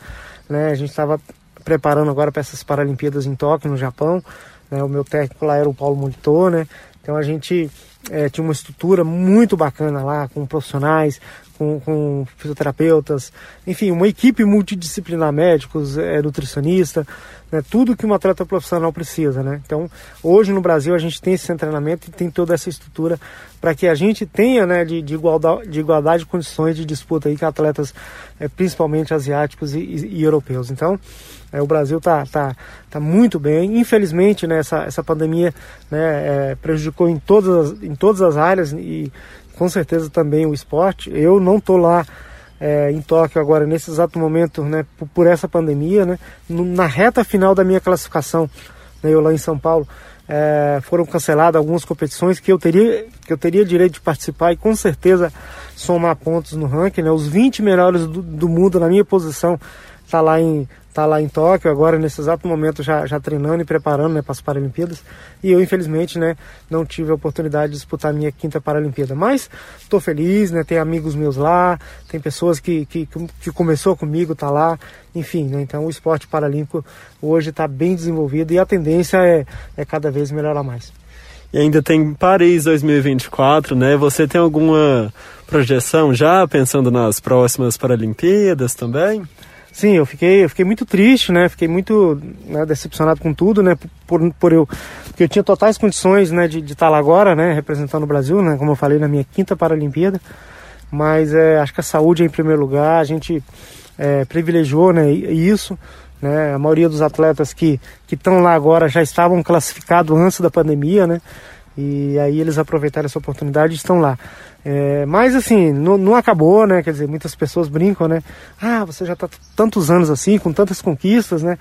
né, 0.50 0.72
a 0.72 0.76
gente 0.76 0.90
estava 0.90 1.20
preparando 1.64 2.12
agora 2.12 2.32
para 2.32 2.42
essas 2.42 2.64
Paralimpíadas 2.64 3.26
em 3.26 3.36
Tóquio, 3.36 3.72
no 3.72 3.78
Japão. 3.78 4.24
Né, 4.70 4.84
o 4.84 4.90
meu 4.90 5.04
técnico 5.04 5.46
lá 5.46 5.58
era 5.58 5.68
o 5.68 5.74
Paulo 5.74 5.96
Molitor, 5.96 6.52
né? 6.52 6.68
Então 7.02 7.16
a 7.16 7.22
gente 7.22 7.70
é, 8.10 8.30
tinha 8.30 8.44
uma 8.44 8.54
estrutura 8.54 9.04
muito 9.04 9.56
bacana 9.56 10.04
lá, 10.04 10.28
com 10.28 10.46
profissionais, 10.46 11.20
com, 11.58 11.80
com 11.80 12.28
fisioterapeutas, 12.38 13.32
enfim, 13.66 13.92
uma 13.92 14.08
equipe 14.08 14.44
multidisciplinar, 14.44 15.32
médicos, 15.32 15.98
é, 15.98 16.22
nutricionista, 16.22 17.08
né, 17.52 17.64
tudo 17.70 17.96
que 17.96 18.06
um 18.06 18.14
atleta 18.14 18.46
profissional 18.46 18.92
precisa. 18.92 19.42
Né? 19.44 19.62
Então, 19.66 19.90
hoje 20.22 20.52
no 20.52 20.62
Brasil 20.62 20.94
a 20.94 20.98
gente 20.98 21.22
tem 21.22 21.34
esse 21.34 21.54
treinamento 21.56 22.10
e 22.10 22.12
tem 22.12 22.30
toda 22.30 22.54
essa 22.54 22.70
estrutura 22.70 23.20
para 23.62 23.74
que 23.74 23.88
a 23.88 23.96
gente 23.96 24.26
tenha 24.26 24.66
né, 24.66 24.86
de, 24.86 25.02
de, 25.02 25.14
igualdade, 25.14 25.68
de 25.68 25.80
igualdade 25.80 26.24
de 26.24 26.30
condições 26.30 26.76
de 26.76 26.86
disputa 26.86 27.30
aí 27.30 27.38
com 27.38 27.46
atletas, 27.46 27.94
é, 28.40 28.48
principalmente 28.48 29.14
asiáticos 29.14 29.74
e, 29.74 29.80
e, 29.80 30.20
e 30.20 30.24
europeus. 30.24 30.70
Então, 30.70 31.00
é, 31.52 31.62
o 31.62 31.68
Brasil 31.68 32.00
está 32.00 32.26
tá, 32.26 32.56
tá 32.90 33.00
muito 33.00 33.40
bem. 33.40 33.80
Infelizmente, 33.80 34.46
né, 34.46 34.60
essa, 34.60 34.84
essa 34.84 35.04
pandemia 35.04 35.54
né, 35.90 36.52
é, 36.52 36.56
prejudicou 36.56 37.08
em 37.08 37.18
todas, 37.18 37.72
as, 37.72 37.84
em 37.84 37.96
todas 37.96 38.22
as 38.22 38.38
áreas 38.38 38.74
e 38.74 39.12
com 39.58 39.68
certeza 39.70 40.10
também 40.10 40.46
o 40.46 40.54
esporte. 40.54 41.10
Eu 41.14 41.40
não 41.40 41.58
estou 41.58 41.78
lá 41.78 42.06
é, 42.60 42.92
em 42.92 43.02
Tóquio 43.02 43.42
agora, 43.42 43.66
nesse 43.66 43.92
exato 43.92 44.18
momento, 44.18 44.64
né, 44.64 44.86
por, 44.98 45.08
por 45.10 45.28
essa 45.28 45.48
pandemia, 45.48 46.06
né, 46.06 46.20
na 46.50 46.86
reta 46.86 47.24
final 47.24 47.54
da 47.54 47.64
minha 47.64 47.80
classificação, 47.80 48.50
né, 49.04 49.12
eu 49.12 49.22
lá 49.22 49.34
em 49.34 49.38
São 49.38 49.58
Paulo, 49.58 49.88
é, 50.28 50.80
foram 50.82 51.06
canceladas 51.06 51.60
algumas 51.60 51.86
competições 51.86 52.40
que 52.40 52.52
eu 52.52 52.58
teria 52.58 53.06
que 53.28 53.32
eu 53.32 53.38
teria 53.38 53.64
direito 53.64 53.94
de 53.94 54.02
participar 54.02 54.54
e 54.54 54.58
com 54.58 54.76
certeza 54.76 55.32
somar 55.76 56.16
pontos 56.16 56.54
no 56.54 56.66
ranking, 56.66 57.04
né, 57.04 57.12
os 57.12 57.28
20 57.28 57.62
melhores 57.62 58.08
do, 58.08 58.24
do 58.24 58.50
mundo 58.50 58.80
na 58.80 58.88
minha 58.88 59.06
posição 59.06 59.60
tá 60.10 60.22
lá 60.22 60.40
em 60.40 60.68
tá 60.96 61.06
lá 61.06 61.22
em 61.22 61.28
Tóquio 61.28 61.70
agora 61.70 62.00
nesse 62.00 62.22
exato 62.22 62.48
momento 62.48 62.82
já, 62.82 63.06
já 63.06 63.20
treinando 63.20 63.62
e 63.62 63.66
preparando 63.66 64.14
né, 64.14 64.22
para 64.22 64.32
as 64.32 64.40
Paralimpíadas. 64.40 65.04
E 65.44 65.52
eu 65.52 65.62
infelizmente 65.62 66.18
né 66.18 66.38
não 66.70 66.86
tive 66.86 67.12
a 67.12 67.16
oportunidade 67.16 67.74
de 67.74 67.78
disputar 67.78 68.12
a 68.12 68.14
minha 68.14 68.32
quinta 68.32 68.62
Paralimpíada. 68.62 69.14
Mas 69.14 69.50
estou 69.78 70.00
feliz 70.00 70.52
né 70.52 70.64
tem 70.64 70.78
amigos 70.78 71.14
meus 71.14 71.36
lá 71.36 71.78
tem 72.08 72.18
pessoas 72.18 72.62
que 72.62 72.86
que, 72.86 73.10
que 73.42 73.52
começou 73.52 73.98
comigo 73.98 74.34
tá 74.34 74.50
lá 74.50 74.80
enfim 75.14 75.44
né, 75.44 75.62
então 75.62 75.86
o 75.86 75.90
esporte 75.90 76.28
paralímpico 76.28 76.86
hoje 77.22 77.50
está 77.50 77.68
bem 77.68 77.94
desenvolvido 77.94 78.54
e 78.54 78.60
a 78.60 78.66
tendência 78.66 79.18
é, 79.18 79.46
é 79.76 79.84
cada 79.84 80.10
vez 80.10 80.32
melhorar 80.32 80.64
mais. 80.64 80.94
E 81.52 81.58
ainda 81.58 81.84
tem 81.84 82.14
Paris 82.14 82.64
2024 82.64 83.76
né? 83.76 83.98
Você 83.98 84.26
tem 84.26 84.40
alguma 84.40 85.14
projeção 85.46 86.14
já 86.14 86.48
pensando 86.48 86.90
nas 86.90 87.20
próximas 87.20 87.76
Paralimpíadas 87.76 88.74
também 88.74 89.28
Sim, 89.76 89.98
eu 89.98 90.06
fiquei, 90.06 90.46
eu 90.46 90.48
fiquei 90.48 90.64
muito 90.64 90.86
triste, 90.86 91.34
né? 91.34 91.50
Fiquei 91.50 91.68
muito 91.68 92.18
né, 92.46 92.66
decepcionado 92.66 93.20
com 93.20 93.34
tudo, 93.34 93.62
né? 93.62 93.78
Por, 94.08 94.32
por 94.36 94.54
eu, 94.54 94.66
porque 95.08 95.24
eu 95.24 95.28
tinha 95.28 95.44
totais 95.44 95.78
condições, 95.78 96.32
né, 96.32 96.48
de, 96.48 96.62
de 96.62 96.72
estar 96.72 96.88
lá 96.88 96.98
agora, 96.98 97.36
né, 97.36 97.52
representando 97.52 98.04
o 98.04 98.08
Brasil, 98.08 98.42
né? 98.42 98.56
Como 98.56 98.72
eu 98.72 98.76
falei 98.78 99.00
na 99.00 99.10
minha 99.10 99.26
quinta 99.26 99.54
Paralimpíada. 99.54 100.22
Mas 100.90 101.34
é, 101.34 101.60
acho 101.60 101.74
que 101.74 101.82
a 101.82 101.84
saúde 101.84 102.24
é 102.24 102.26
em 102.26 102.30
primeiro 102.30 102.62
lugar. 102.62 103.02
A 103.02 103.04
gente 103.04 103.44
é, 103.98 104.24
privilegiou, 104.24 104.94
né? 104.94 105.12
Isso, 105.12 105.78
né? 106.22 106.54
A 106.54 106.58
maioria 106.58 106.88
dos 106.88 107.02
atletas 107.02 107.52
que 107.52 107.78
que 108.08 108.16
estão 108.16 108.40
lá 108.40 108.54
agora 108.54 108.88
já 108.88 109.04
estavam 109.04 109.44
classificados 109.44 110.18
antes 110.18 110.40
da 110.40 110.50
pandemia, 110.50 111.06
né? 111.06 111.22
E 111.78 112.18
aí 112.18 112.40
eles 112.40 112.58
aproveitaram 112.58 113.08
essa 113.08 113.20
oportunidade 113.20 113.74
e 113.74 113.76
estão 113.76 114.00
lá. 114.00 114.18
É, 114.68 115.06
mas 115.06 115.36
assim, 115.36 115.72
não, 115.72 115.96
não, 115.96 116.16
acabou, 116.16 116.66
né? 116.66 116.82
Quer 116.82 116.92
dizer, 116.92 117.08
muitas 117.08 117.36
pessoas 117.36 117.68
brincam, 117.68 118.08
né? 118.08 118.24
Ah, 118.60 118.84
você 118.84 119.06
já 119.06 119.14
está 119.14 119.30
tantos 119.56 119.92
anos 119.92 120.10
assim, 120.10 120.40
com 120.40 120.52
tantas 120.52 120.82
conquistas, 120.82 121.44
né? 121.44 121.60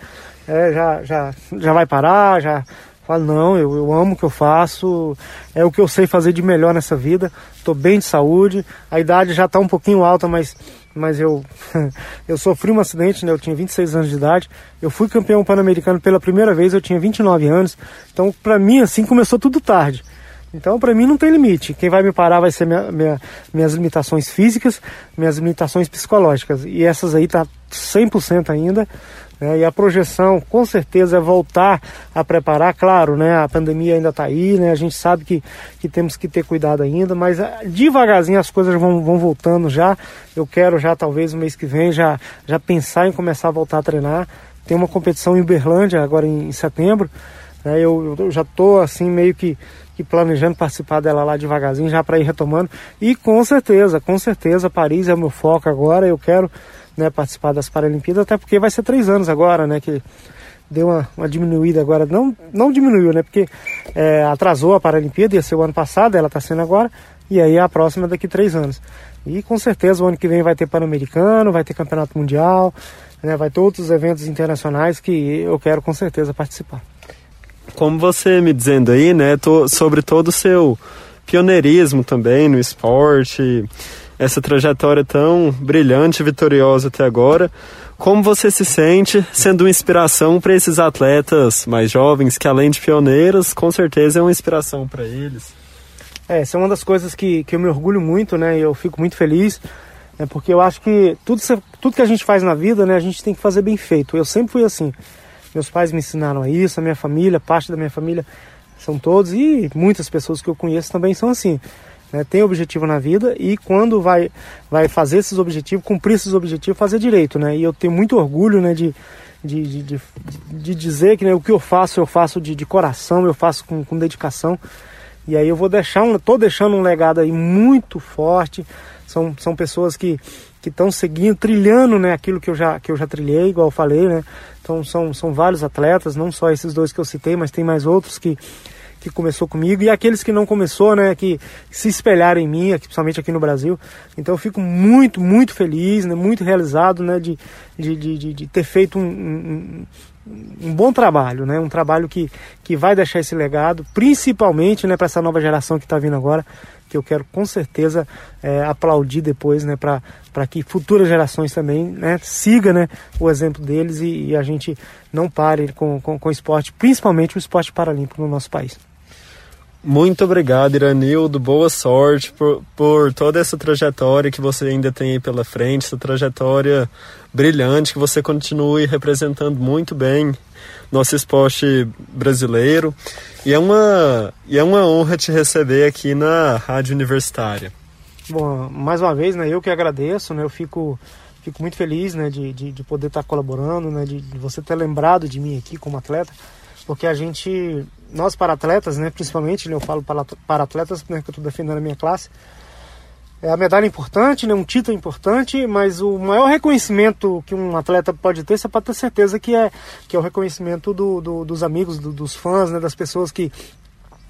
É, 0.49 0.73
já, 0.73 1.03
já, 1.03 1.35
já 1.59 1.73
vai 1.75 1.85
parar, 1.85 2.40
já. 2.40 2.64
Falo, 3.07 3.23
não, 3.23 3.59
eu, 3.59 3.77
eu 3.77 3.93
amo 3.93 4.14
o 4.14 4.17
que 4.17 4.23
eu 4.23 4.31
faço, 4.31 5.14
é 5.55 5.62
o 5.62 5.71
que 5.71 5.79
eu 5.79 5.87
sei 5.87 6.07
fazer 6.07 6.33
de 6.33 6.40
melhor 6.40 6.73
nessa 6.73 6.97
vida, 6.97 7.31
estou 7.55 7.75
bem 7.75 7.99
de 7.99 8.05
saúde, 8.07 8.64
a 8.90 8.99
idade 8.99 9.35
já 9.35 9.45
está 9.45 9.59
um 9.59 9.69
pouquinho 9.69 10.03
alta, 10.03 10.27
mas, 10.27 10.57
mas 10.95 11.21
eu, 11.21 11.45
eu 12.27 12.38
sofri 12.38 12.71
um 12.71 12.81
acidente, 12.81 13.27
né? 13.27 13.33
Eu 13.33 13.38
tinha 13.38 13.55
26 13.55 13.97
anos 13.97 14.09
de 14.09 14.17
idade, 14.17 14.49
eu 14.81 14.88
fui 14.88 15.07
campeão 15.07 15.45
pan-americano 15.45 16.01
pela 16.01 16.19
primeira 16.19 16.55
vez, 16.55 16.73
eu 16.73 16.81
tinha 16.81 16.99
29 16.99 17.47
anos, 17.47 17.77
então 18.11 18.35
para 18.43 18.59
mim 18.59 18.81
assim 18.81 19.05
começou 19.05 19.38
tudo 19.38 19.61
tarde. 19.61 20.03
Então, 20.55 20.79
para 20.79 20.95
mim, 20.95 21.05
não 21.05 21.17
tem 21.17 21.31
limite. 21.31 21.75
Quem 21.75 21.90
vai 21.90 22.01
me 22.01 22.12
parar 22.12 22.38
vai 22.38 22.53
ser 22.53 22.64
minha, 22.64 22.93
minha, 22.93 23.21
minhas 23.53 23.75
limitações 23.75 24.31
físicas, 24.31 24.81
minhas 25.19 25.38
limitações 25.38 25.88
psicológicas. 25.88 26.64
E 26.64 26.85
essas 26.85 27.12
aí 27.12 27.27
tá 27.27 27.45
100% 27.73 28.51
ainda. 28.51 28.87
Né? 29.40 29.59
E 29.59 29.64
a 29.64 29.73
projeção, 29.73 30.40
com 30.40 30.64
certeza, 30.64 31.17
é 31.17 31.21
voltar 31.21 31.83
a 32.14 32.23
preparar. 32.23 32.73
Claro, 32.73 33.17
né? 33.17 33.37
a 33.37 33.49
pandemia 33.49 33.97
ainda 33.97 34.11
está 34.11 34.25
aí, 34.25 34.57
né? 34.57 34.71
a 34.71 34.77
gente 34.77 34.95
sabe 34.95 35.25
que, 35.25 35.43
que 35.81 35.88
temos 35.88 36.17
que 36.17 36.29
ter 36.29 36.45
cuidado 36.45 36.85
ainda, 36.85 37.17
mas 37.17 37.40
ah, 37.40 37.62
devagarzinho 37.67 38.38
as 38.38 38.49
coisas 38.49 38.81
vão, 38.81 39.03
vão 39.03 39.19
voltando 39.19 39.69
já. 39.69 39.99
Eu 40.37 40.47
quero 40.47 40.79
já, 40.79 40.95
talvez, 40.95 41.35
no 41.35 41.40
mês 41.40 41.57
que 41.57 41.67
vem, 41.67 41.90
já, 41.90 42.17
já 42.47 42.61
pensar 42.61 43.09
em 43.09 43.12
começar 43.12 43.49
a 43.49 43.51
voltar 43.51 43.79
a 43.79 43.83
treinar. 43.83 44.29
Tem 44.64 44.77
uma 44.77 44.87
competição 44.87 45.37
em 45.37 45.40
Uberlândia, 45.40 46.01
agora 46.01 46.29
em, 46.29 46.47
em 46.47 46.53
setembro. 46.53 47.11
Né? 47.64 47.81
Eu, 47.81 48.14
eu 48.17 48.31
já 48.31 48.43
estou, 48.43 48.81
assim, 48.81 49.11
meio 49.11 49.35
que 49.35 49.59
que 49.97 50.03
planejando 50.03 50.57
participar 50.57 51.01
dela 51.01 51.25
lá 51.25 51.37
devagarzinho, 51.37 51.89
já 51.89 52.03
para 52.03 52.19
ir 52.19 52.25
retomando. 52.25 52.71
E 53.01 53.15
com 53.15 53.45
certeza, 53.45 54.01
com 54.01 54.19
certeza, 54.19 54.69
Paris 54.69 55.09
é 55.09 55.15
o 55.15 55.19
meu 55.19 55.31
foco 55.31 55.69
agora. 55.69 56.07
Eu 56.07 56.19
quero 56.19 56.51
né, 56.97 57.11
participar 57.11 57.53
das 57.53 57.69
Paralimpíadas, 57.69 58.23
até 58.23 58.37
porque 58.37 58.59
vai 58.59 58.71
ser 58.71 58.83
três 58.83 59.09
anos 59.09 59.29
agora, 59.29 59.67
né? 59.67 59.81
Que 59.81 60.03
deu 60.71 60.89
uma, 60.89 61.09
uma 61.17 61.29
diminuída 61.29 61.81
agora. 61.81 62.07
Não, 62.07 62.37
não 62.53 62.73
diminuiu, 62.73 63.13
né? 63.13 63.23
Porque 63.23 63.47
é, 63.95 64.25
atrasou 64.25 64.75
a 64.75 64.81
Paralimpíada, 64.81 65.37
ia 65.37 65.43
ser 65.43 65.55
o 65.55 65.63
ano 65.63 65.73
passado, 65.73 66.17
ela 66.17 66.27
está 66.27 66.41
sendo 66.41 66.63
agora. 66.63 66.91
E 67.31 67.41
aí 67.41 67.59
a 67.59 67.69
próxima 67.69 68.09
daqui 68.09 68.29
três 68.29 68.55
anos. 68.55 68.83
E 69.27 69.43
com 69.43 69.59
certeza 69.59 70.05
o 70.05 70.07
ano 70.07 70.17
que 70.17 70.29
vem 70.29 70.43
vai 70.43 70.55
ter 70.55 70.67
Pan-Americano, 70.67 71.51
vai 71.51 71.65
ter 71.65 71.73
Campeonato 71.73 72.19
Mundial, 72.19 72.75
né, 73.23 73.37
vai 73.37 73.49
ter 73.49 73.61
outros 73.61 73.91
eventos 73.91 74.27
internacionais 74.27 75.01
que 75.01 75.41
eu 75.41 75.59
quero 75.59 75.81
com 75.81 75.95
certeza 75.95 76.35
participar 76.35 76.83
como 77.74 77.98
você 77.98 78.40
me 78.40 78.53
dizendo 78.53 78.92
aí, 78.92 79.12
né, 79.12 79.37
sobre 79.68 80.03
todo 80.03 80.29
o 80.29 80.33
seu 80.33 80.79
pioneirismo 81.27 82.05
também 82.05 82.48
no 82.48 82.59
esporte, 82.59 83.64
essa 84.18 84.40
trajetória 84.40 85.05
tão 85.05 85.50
brilhante 85.50 86.22
e 86.22 86.24
vitoriosa 86.24 86.88
até 86.88 87.05
agora. 87.05 87.50
Como 87.96 88.22
você 88.22 88.50
se 88.50 88.64
sente 88.64 89.24
sendo 89.33 89.68
inspiração 89.68 90.40
para 90.40 90.55
esses 90.55 90.79
atletas 90.79 91.64
mais 91.66 91.90
jovens, 91.90 92.37
que 92.37 92.48
além 92.48 92.70
de 92.70 92.81
pioneiros, 92.81 93.55
com 93.55 93.70
certeza 93.70 94.18
é 94.18 94.22
uma 94.22 94.31
inspiração 94.31 94.87
para 94.87 95.05
eles? 95.05 95.53
É, 96.29 96.40
essa 96.40 96.57
é 96.57 96.59
uma 96.59 96.68
das 96.68 96.83
coisas 96.83 97.14
que, 97.14 97.44
que 97.44 97.55
eu 97.55 97.61
me 97.61 97.68
orgulho 97.68 98.00
muito, 98.00 98.37
né? 98.37 98.59
E 98.59 98.62
eu 98.62 98.74
fico 98.74 99.00
muito 99.00 99.16
feliz, 99.16 99.61
né, 100.18 100.27
porque 100.27 100.53
eu 100.53 100.61
acho 100.61 100.81
que 100.81 101.16
tudo, 101.24 101.40
tudo 101.81 101.94
que 101.94 102.03
a 102.03 102.07
gente 102.07 102.24
faz 102.24 102.42
na 102.42 102.55
vida, 102.55 102.85
né, 102.87 102.96
a 102.96 103.00
gente 103.00 103.22
tem 103.22 103.35
que 103.35 103.40
fazer 103.40 103.62
bem 103.62 103.77
feito. 103.77 104.16
Eu 104.16 104.24
sempre 104.24 104.53
fui 104.53 104.64
assim. 104.64 104.92
Meus 105.55 105.71
pais 105.71 105.93
me 105.93 105.99
ensinaram 105.99 106.43
a 106.43 106.49
isso, 106.49 106.81
a 106.81 106.83
minha 106.83 106.97
família, 106.97 107.38
parte 107.38 107.71
da 107.71 107.77
minha 107.77 107.90
família 107.90 108.27
são 108.79 108.99
todos 108.99 109.33
e 109.33 109.71
muitas 109.75 110.11
pessoas 110.11 110.43
que 110.43 110.49
eu 110.49 110.55
conheço 110.55 110.90
também 110.90 111.14
são 111.14 111.29
assim. 111.29 111.61
Né? 112.12 112.25
Tem 112.25 112.43
objetivo 112.43 112.87
na 112.87 112.99
vida 112.99 113.35
e 113.38 113.57
quando 113.57 114.01
vai, 114.03 114.31
vai 114.71 114.88
fazer 114.88 115.19
esses 115.19 115.38
objetivos, 115.38 115.85
cumprir 115.85 116.14
esses 116.14 116.35
objetivos, 116.35 116.79
fazer 116.79 116.99
direito. 116.99 117.38
Né? 117.38 117.57
E 117.57 117.62
eu 117.62 117.73
tenho 117.73 117.93
muito 117.93 118.17
orgulho 118.17 118.61
né, 118.61 118.75
de, 118.75 118.95
de, 119.43 119.83
de, 119.83 120.01
de, 120.51 120.75
dizer 120.75 121.17
que 121.17 121.25
né, 121.25 121.35
o 121.35 121.40
que 121.40 121.53
eu 121.53 121.59
faço, 121.59 122.01
eu 122.01 122.07
faço 122.07 122.40
de, 122.40 122.55
de 122.55 122.67
coração, 122.67 123.25
eu 123.25 123.35
faço 123.35 123.64
com, 123.64 123.85
com 123.85 123.99
dedicação. 123.99 124.59
E 125.27 125.37
aí 125.37 125.49
eu 125.49 125.57
vou 125.57 125.69
deixar 125.69 126.03
um, 126.03 126.19
tô 126.19 126.37
deixando 126.37 126.77
um 126.77 126.83
legado 126.83 127.21
aí 127.21 127.33
muito 127.33 127.99
forte. 127.99 128.67
São, 129.07 129.35
são 129.38 129.55
pessoas 129.55 129.97
que 129.97 130.19
que 130.64 130.71
estão 130.71 130.90
seguindo, 130.90 131.37
trilhando, 131.37 131.99
né, 131.99 132.14
aquilo 132.14 132.40
que 132.40 132.49
eu 132.49 132.55
já 132.55 132.81
que 132.81 132.90
eu 132.90 132.97
já 132.97 133.07
trilhei, 133.07 133.51
igual 133.51 133.67
eu 133.67 133.71
falei, 133.71 134.09
né? 134.09 134.25
Então 134.64 134.83
são, 134.83 135.12
são 135.12 135.35
vários 135.35 135.62
atletas, 135.62 136.16
não 136.16 136.33
só 136.33 136.50
esses 136.50 136.72
dois 136.72 136.90
que 136.90 136.98
eu 136.98 137.05
citei, 137.05 137.37
mas 137.37 137.50
tem 137.50 137.62
mais 137.62 137.85
outros 137.85 138.18
que, 138.18 138.35
que 138.98 139.11
começou 139.11 139.46
comigo 139.46 139.83
e 139.83 139.90
aqueles 139.90 140.22
que 140.22 140.33
não 140.33 140.46
começou, 140.46 140.96
né, 140.96 141.14
que 141.14 141.38
se 141.70 141.87
espelharam 141.87 142.40
em 142.40 142.48
mim, 142.48 142.72
aqui, 142.72 142.87
principalmente 142.87 143.20
aqui 143.20 143.31
no 143.31 143.38
Brasil. 143.38 143.79
Então 144.16 144.33
eu 144.33 144.38
fico 144.38 144.62
muito, 144.62 145.20
muito 145.20 145.53
feliz, 145.53 146.07
né, 146.07 146.14
muito 146.14 146.42
realizado, 146.42 147.03
né, 147.03 147.20
de, 147.20 147.38
de, 147.79 147.94
de, 147.94 148.33
de 148.33 148.46
ter 148.46 148.64
feito 148.64 148.98
um, 148.98 149.03
um, 149.03 149.87
um, 150.27 150.75
bom 150.75 150.93
trabalho, 150.93 151.45
né, 151.45 151.59
um 151.59 151.69
trabalho 151.69 152.09
que, 152.09 152.31
que 152.63 152.77
vai 152.77 152.95
deixar 152.95 153.21
esse 153.21 153.35
legado, 153.35 153.85
principalmente, 153.93 154.87
né, 154.87 154.97
para 154.97 155.07
essa 155.07 155.21
nova 155.21 155.41
geração 155.41 155.79
que 155.79 155.85
está 155.85 155.99
vindo 155.99 156.17
agora, 156.17 156.45
que 156.89 156.97
eu 156.97 157.03
quero 157.03 157.25
com 157.33 157.45
certeza 157.45 158.07
é, 158.43 158.63
aplaudir 158.65 159.21
depois, 159.21 159.65
né, 159.65 159.77
para 159.77 160.47
que 160.47 160.63
futuras 160.63 161.09
gerações 161.09 161.53
também 161.53 161.85
né, 161.87 162.19
siga 162.23 162.73
né, 162.73 162.89
o 163.19 163.31
exemplo 163.31 163.65
deles 163.65 164.01
e, 164.01 164.27
e 164.27 164.37
a 164.37 164.43
gente 164.43 164.77
não 165.13 165.29
pare 165.29 165.73
com, 165.73 166.01
com, 166.01 166.19
com 166.19 166.29
o 166.29 166.33
esporte, 166.33 166.73
principalmente 166.73 167.37
o 167.37 167.39
esporte 167.39 167.73
paralímpico 167.73 168.23
no 168.23 168.29
nosso 168.29 168.51
país. 168.51 168.79
Muito 169.87 170.25
obrigado, 170.25 170.77
Iranildo. 170.77 171.39
Boa 171.39 171.69
sorte 171.69 172.33
por, 172.33 172.63
por 172.75 173.13
toda 173.13 173.39
essa 173.39 173.55
trajetória 173.59 174.31
que 174.31 174.41
você 174.41 174.65
ainda 174.69 174.91
tem 174.91 175.13
aí 175.13 175.21
pela 175.21 175.45
frente, 175.45 175.85
essa 175.85 175.99
trajetória 175.99 176.89
brilhante, 177.35 177.92
que 177.92 177.99
você 177.99 178.23
continue 178.23 178.87
representando 178.87 179.59
muito 179.59 179.92
bem 179.94 180.33
nosso 180.90 181.16
esporte 181.16 181.88
brasileiro. 182.09 182.94
E 183.44 183.53
é 183.53 183.59
uma, 183.59 184.33
e 184.47 184.57
é 184.57 184.62
uma 184.62 184.87
honra 184.87 185.16
te 185.16 185.33
receber 185.33 185.87
aqui 185.87 186.14
na 186.14 186.57
Rádio 186.57 186.94
Universitária. 186.94 187.73
Bom, 188.31 188.70
mais 188.70 189.03
uma 189.03 189.14
vez, 189.14 189.35
né, 189.35 189.49
eu 189.49 189.61
que 189.61 189.68
agradeço, 189.68 190.33
né, 190.33 190.42
eu 190.42 190.49
fico, 190.49 190.99
fico 191.42 191.61
muito 191.61 191.77
feliz 191.77 192.14
né, 192.14 192.31
de, 192.31 192.53
de, 192.55 192.73
de 192.73 192.83
poder 192.83 193.09
estar 193.09 193.23
colaborando, 193.23 193.90
né, 193.90 194.05
de, 194.05 194.20
de 194.20 194.38
você 194.38 194.62
ter 194.62 194.75
lembrado 194.77 195.29
de 195.29 195.38
mim 195.38 195.59
aqui 195.59 195.77
como 195.77 195.99
atleta, 195.99 196.33
porque 196.87 197.07
a 197.07 197.12
gente, 197.12 197.85
nós 198.11 198.35
para 198.35 198.55
atletas, 198.55 198.97
né, 198.97 199.11
principalmente, 199.11 199.68
né, 199.68 199.75
eu 199.75 199.81
falo 199.81 200.03
para, 200.03 200.25
para 200.47 200.64
atletas, 200.64 201.05
né, 201.07 201.20
que 201.20 201.29
eu 201.29 201.33
estou 201.33 201.44
defendendo 201.44 201.77
a 201.77 201.83
minha 201.83 201.97
classe, 201.97 202.31
é 203.45 203.51
a 203.51 203.59
medalha 203.59 203.85
é 203.85 203.89
importante, 203.89 204.47
né, 204.47 204.55
um 204.55 204.65
título 204.65 204.97
importante, 204.97 205.67
mas 205.67 206.01
o 206.01 206.19
maior 206.19 206.47
reconhecimento 206.47 207.45
que 207.47 207.55
um 207.55 207.77
atleta 207.77 208.15
pode 208.15 208.43
ter, 208.43 208.57
você 208.57 208.67
pode 208.67 208.87
ter 208.87 208.95
certeza 208.95 209.39
que 209.39 209.55
é, 209.55 209.71
que 210.09 210.17
é 210.17 210.19
o 210.19 210.23
reconhecimento 210.23 210.95
do, 210.95 211.21
do, 211.21 211.45
dos 211.45 211.63
amigos, 211.63 211.99
do, 211.99 212.11
dos 212.11 212.35
fãs, 212.35 212.71
né, 212.71 212.81
das 212.81 212.95
pessoas 212.95 213.31
que 213.31 213.53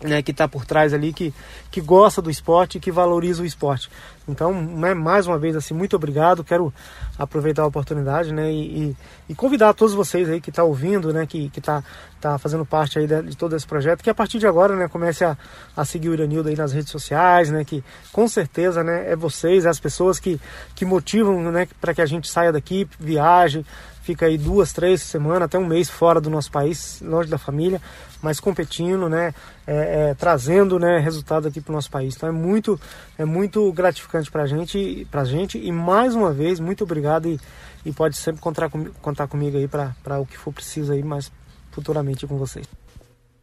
né, 0.03 0.23
que 0.23 0.31
está 0.31 0.47
por 0.47 0.65
trás 0.65 0.93
ali, 0.93 1.13
que, 1.13 1.33
que 1.71 1.81
gosta 1.81 2.21
do 2.21 2.31
esporte 2.31 2.79
e 2.79 2.81
que 2.81 2.91
valoriza 2.91 3.43
o 3.43 3.47
esporte. 3.47 3.91
Então, 4.27 4.53
né, 4.55 4.95
mais 4.95 5.27
uma 5.27 5.39
vez, 5.39 5.55
assim, 5.55 5.75
muito 5.75 5.97
obrigado. 5.97 6.43
Quero 6.43 6.73
aproveitar 7.19 7.63
a 7.63 7.67
oportunidade 7.67 8.33
né, 8.33 8.51
e, 8.51 8.97
e 9.29 9.35
convidar 9.35 9.73
todos 9.75 9.95
vocês 9.95 10.29
aí 10.29 10.41
que 10.41 10.51
estão 10.51 10.65
tá 10.65 10.69
ouvindo, 10.69 11.13
né, 11.13 11.27
que 11.27 11.51
está 11.57 11.83
tá 12.21 12.39
fazendo 12.39 12.65
parte 12.65 12.99
aí 12.99 13.07
de, 13.07 13.23
de, 13.23 13.37
todo 13.37 13.55
esse 13.55 13.67
projeto, 13.67 14.03
que 14.03 14.11
a 14.11 14.15
partir 14.15 14.39
de 14.39 14.47
agora 14.47 14.75
né, 14.75 14.89
comece 14.89 15.25
a, 15.25 15.37
a 15.77 15.85
seguir 15.85 16.09
o 16.09 16.15
Iranildo 16.15 16.49
aí 16.49 16.57
nas 16.57 16.73
redes 16.73 16.91
sociais, 16.91 17.51
né, 17.51 17.65
que 17.65 17.85
com 18.13 18.27
certeza 18.27 18.83
né, 18.83 19.13
é 19.13 19.15
vocês, 19.15 19.67
é 19.67 19.69
as 19.69 19.79
pessoas 19.79 20.19
que, 20.19 20.41
que 20.75 20.85
motivam 20.85 21.53
né, 21.53 21.69
para 21.81 21.95
que 21.95 22.01
a 22.01 22.07
gente 22.07 22.29
saia 22.29 22.51
daqui, 22.51 22.89
viaje, 22.99 23.65
fica 24.05 24.27
aí 24.27 24.37
duas, 24.37 24.71
três 24.71 25.01
semanas, 25.01 25.43
até 25.43 25.59
um 25.59 25.67
mês 25.67 25.89
fora 25.89 26.21
do 26.21 26.29
nosso 26.29 26.51
país, 26.51 27.01
longe 27.01 27.29
da 27.29 27.39
família, 27.39 27.81
mas 28.23 28.39
competindo, 28.39 29.09
né, 29.09 29.35
é, 29.67 30.11
é, 30.11 30.15
trazendo, 30.15 30.79
né, 30.79 30.99
resultado 30.99 31.49
aqui 31.49 31.59
para 31.59 31.73
o 31.73 31.75
nosso 31.75 31.91
país. 31.91 32.15
Então 32.15 32.29
é 32.29 32.33
muito, 32.33 32.79
é 33.17 33.25
muito 33.25 33.73
gratificante 33.73 34.31
para 34.31 34.47
gente, 34.47 35.09
a 35.11 35.25
gente 35.25 35.59
e 35.59 35.73
mais 35.73 36.15
uma 36.15 36.33
vez 36.33 36.61
muito 36.61 36.85
obrigado 36.85 37.27
e, 37.27 37.41
e 37.85 37.93
pode 37.93 38.17
sempre 38.17 38.43
contar, 38.43 38.69
com, 38.69 38.85
contar 39.01 39.27
comigo 39.27 39.57
aí 39.57 39.67
para 39.67 40.21
o 40.21 40.27
que 40.27 40.37
for 40.37 40.53
preciso 40.53 40.93
aí, 40.93 41.03
mas 41.03 41.33
futuramente 41.71 42.27
com 42.27 42.37
vocês. 42.37 42.67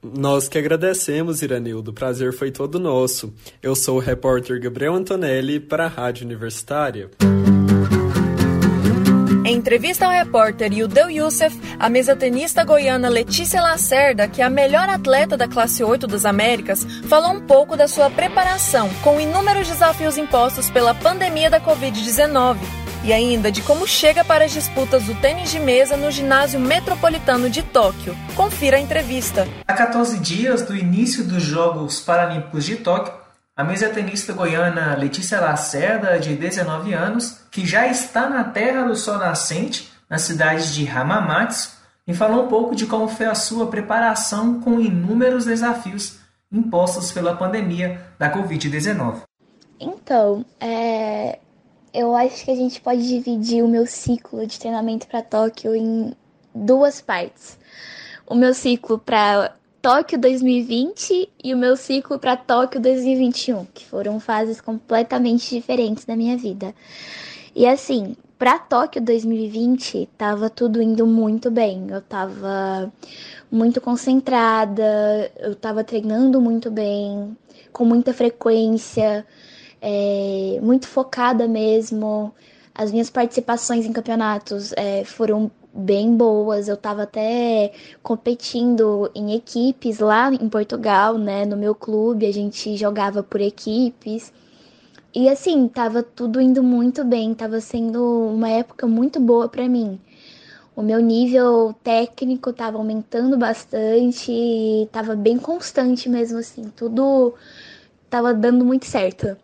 Nós 0.03 0.47
que 0.47 0.57
agradecemos, 0.57 1.41
Iranildo. 1.41 1.91
O 1.91 1.93
prazer 1.93 2.33
foi 2.33 2.51
todo 2.51 2.79
nosso. 2.79 3.33
Eu 3.61 3.75
sou 3.75 3.97
o 3.97 3.99
repórter 3.99 4.59
Gabriel 4.59 4.95
Antonelli 4.95 5.59
para 5.59 5.85
a 5.85 5.89
Rádio 5.89 6.25
Universitária. 6.25 7.09
Em 9.51 9.57
entrevista 9.57 10.05
ao 10.05 10.11
repórter 10.13 10.71
Yudel 10.71 11.09
Youssef, 11.09 11.59
a 11.77 11.89
mesa 11.89 12.15
tenista 12.15 12.63
goiana 12.63 13.09
Letícia 13.09 13.61
Lacerda, 13.61 14.25
que 14.25 14.41
é 14.41 14.45
a 14.45 14.49
melhor 14.49 14.87
atleta 14.87 15.35
da 15.35 15.45
classe 15.45 15.83
8 15.83 16.07
das 16.07 16.23
Américas, 16.23 16.85
falou 17.09 17.33
um 17.33 17.41
pouco 17.41 17.75
da 17.75 17.85
sua 17.85 18.09
preparação 18.09 18.89
com 19.03 19.19
inúmeros 19.19 19.67
desafios 19.67 20.17
impostos 20.17 20.69
pela 20.69 20.95
pandemia 20.95 21.49
da 21.49 21.59
Covid-19 21.59 22.59
e 23.03 23.11
ainda 23.11 23.51
de 23.51 23.61
como 23.61 23.85
chega 23.85 24.23
para 24.23 24.45
as 24.45 24.53
disputas 24.53 25.03
do 25.03 25.15
tênis 25.15 25.51
de 25.51 25.59
mesa 25.59 25.97
no 25.97 26.09
ginásio 26.11 26.57
metropolitano 26.57 27.49
de 27.49 27.61
Tóquio. 27.61 28.15
Confira 28.37 28.77
a 28.77 28.79
entrevista. 28.79 29.45
Há 29.67 29.73
14 29.73 30.17
dias 30.19 30.61
do 30.61 30.73
início 30.73 31.25
dos 31.25 31.43
Jogos 31.43 31.99
Paralímpicos 31.99 32.63
de 32.63 32.77
Tóquio, 32.77 33.20
a 33.55 33.63
mesa 33.63 33.89
tenista 33.89 34.33
goiana 34.33 34.95
Letícia 34.95 35.39
Lacerda, 35.39 36.19
de 36.19 36.35
19 36.35 36.93
anos, 36.93 37.41
que 37.51 37.65
já 37.65 37.87
está 37.87 38.29
na 38.29 38.43
terra 38.43 38.83
do 38.83 38.95
sol 38.95 39.17
nascente, 39.17 39.91
na 40.09 40.17
cidade 40.17 40.73
de 40.73 40.87
Hamamatsu, 40.87 41.79
me 42.07 42.13
falou 42.13 42.45
um 42.45 42.47
pouco 42.47 42.75
de 42.75 42.85
como 42.85 43.07
foi 43.07 43.25
a 43.25 43.35
sua 43.35 43.67
preparação 43.67 44.59
com 44.59 44.79
inúmeros 44.79 45.45
desafios 45.45 46.19
impostos 46.51 47.11
pela 47.11 47.35
pandemia 47.35 48.01
da 48.17 48.31
Covid-19. 48.33 49.21
Então, 49.79 50.45
é, 50.59 51.39
eu 51.93 52.15
acho 52.15 52.43
que 52.45 52.51
a 52.51 52.55
gente 52.55 52.81
pode 52.81 53.07
dividir 53.07 53.63
o 53.63 53.67
meu 53.67 53.85
ciclo 53.85 54.45
de 54.45 54.59
treinamento 54.59 55.07
para 55.07 55.21
Tóquio 55.21 55.75
em 55.75 56.13
duas 56.53 57.01
partes. 57.01 57.57
O 58.27 58.35
meu 58.35 58.53
ciclo 58.53 58.97
para 58.99 59.55
Tóquio 59.81 60.19
2020 60.19 61.29
e 61.43 61.53
o 61.53 61.57
meu 61.57 61.75
ciclo 61.75 62.19
para 62.19 62.37
Tóquio 62.37 62.79
2021, 62.79 63.65
que 63.73 63.83
foram 63.83 64.19
fases 64.19 64.61
completamente 64.61 65.55
diferentes 65.55 66.05
da 66.05 66.15
minha 66.15 66.37
vida. 66.37 66.75
E 67.55 67.65
assim, 67.65 68.15
para 68.37 68.59
Tóquio 68.59 69.01
2020, 69.01 70.07
tava 70.17 70.51
tudo 70.51 70.81
indo 70.81 71.07
muito 71.07 71.49
bem. 71.49 71.87
Eu 71.89 71.99
tava 71.99 72.93
muito 73.51 73.81
concentrada, 73.81 75.31
eu 75.39 75.55
tava 75.55 75.83
treinando 75.83 76.39
muito 76.39 76.69
bem, 76.69 77.35
com 77.73 77.83
muita 77.83 78.13
frequência 78.13 79.25
é, 79.81 80.59
muito 80.61 80.87
focada 80.87 81.47
mesmo. 81.47 82.31
As 82.73 82.91
minhas 82.91 83.09
participações 83.09 83.85
em 83.85 83.91
campeonatos 83.91 84.73
é, 84.77 85.03
foram 85.03 85.51
bem 85.73 86.15
boas. 86.15 86.67
Eu 86.67 86.75
estava 86.75 87.03
até 87.03 87.73
competindo 88.03 89.09
em 89.15 89.33
equipes 89.33 89.99
lá 89.99 90.33
em 90.33 90.49
Portugal, 90.49 91.17
né? 91.17 91.45
No 91.45 91.57
meu 91.57 91.73
clube, 91.75 92.25
a 92.25 92.33
gente 92.33 92.75
jogava 92.77 93.23
por 93.23 93.41
equipes. 93.41 94.33
E 95.13 95.27
assim, 95.27 95.67
tava 95.67 96.01
tudo 96.03 96.39
indo 96.39 96.63
muito 96.63 97.03
bem, 97.03 97.33
tava 97.33 97.59
sendo 97.59 98.29
uma 98.33 98.49
época 98.49 98.87
muito 98.87 99.19
boa 99.19 99.49
para 99.49 99.67
mim. 99.67 99.99
O 100.73 100.81
meu 100.81 101.01
nível 101.01 101.75
técnico 101.83 102.53
tava 102.53 102.77
aumentando 102.77 103.37
bastante, 103.37 104.87
tava 104.91 105.15
bem 105.15 105.37
constante 105.37 106.07
mesmo 106.07 106.39
assim, 106.39 106.71
tudo 106.75 107.33
tava 108.09 108.33
dando 108.33 108.63
muito 108.63 108.85
certo. 108.85 109.35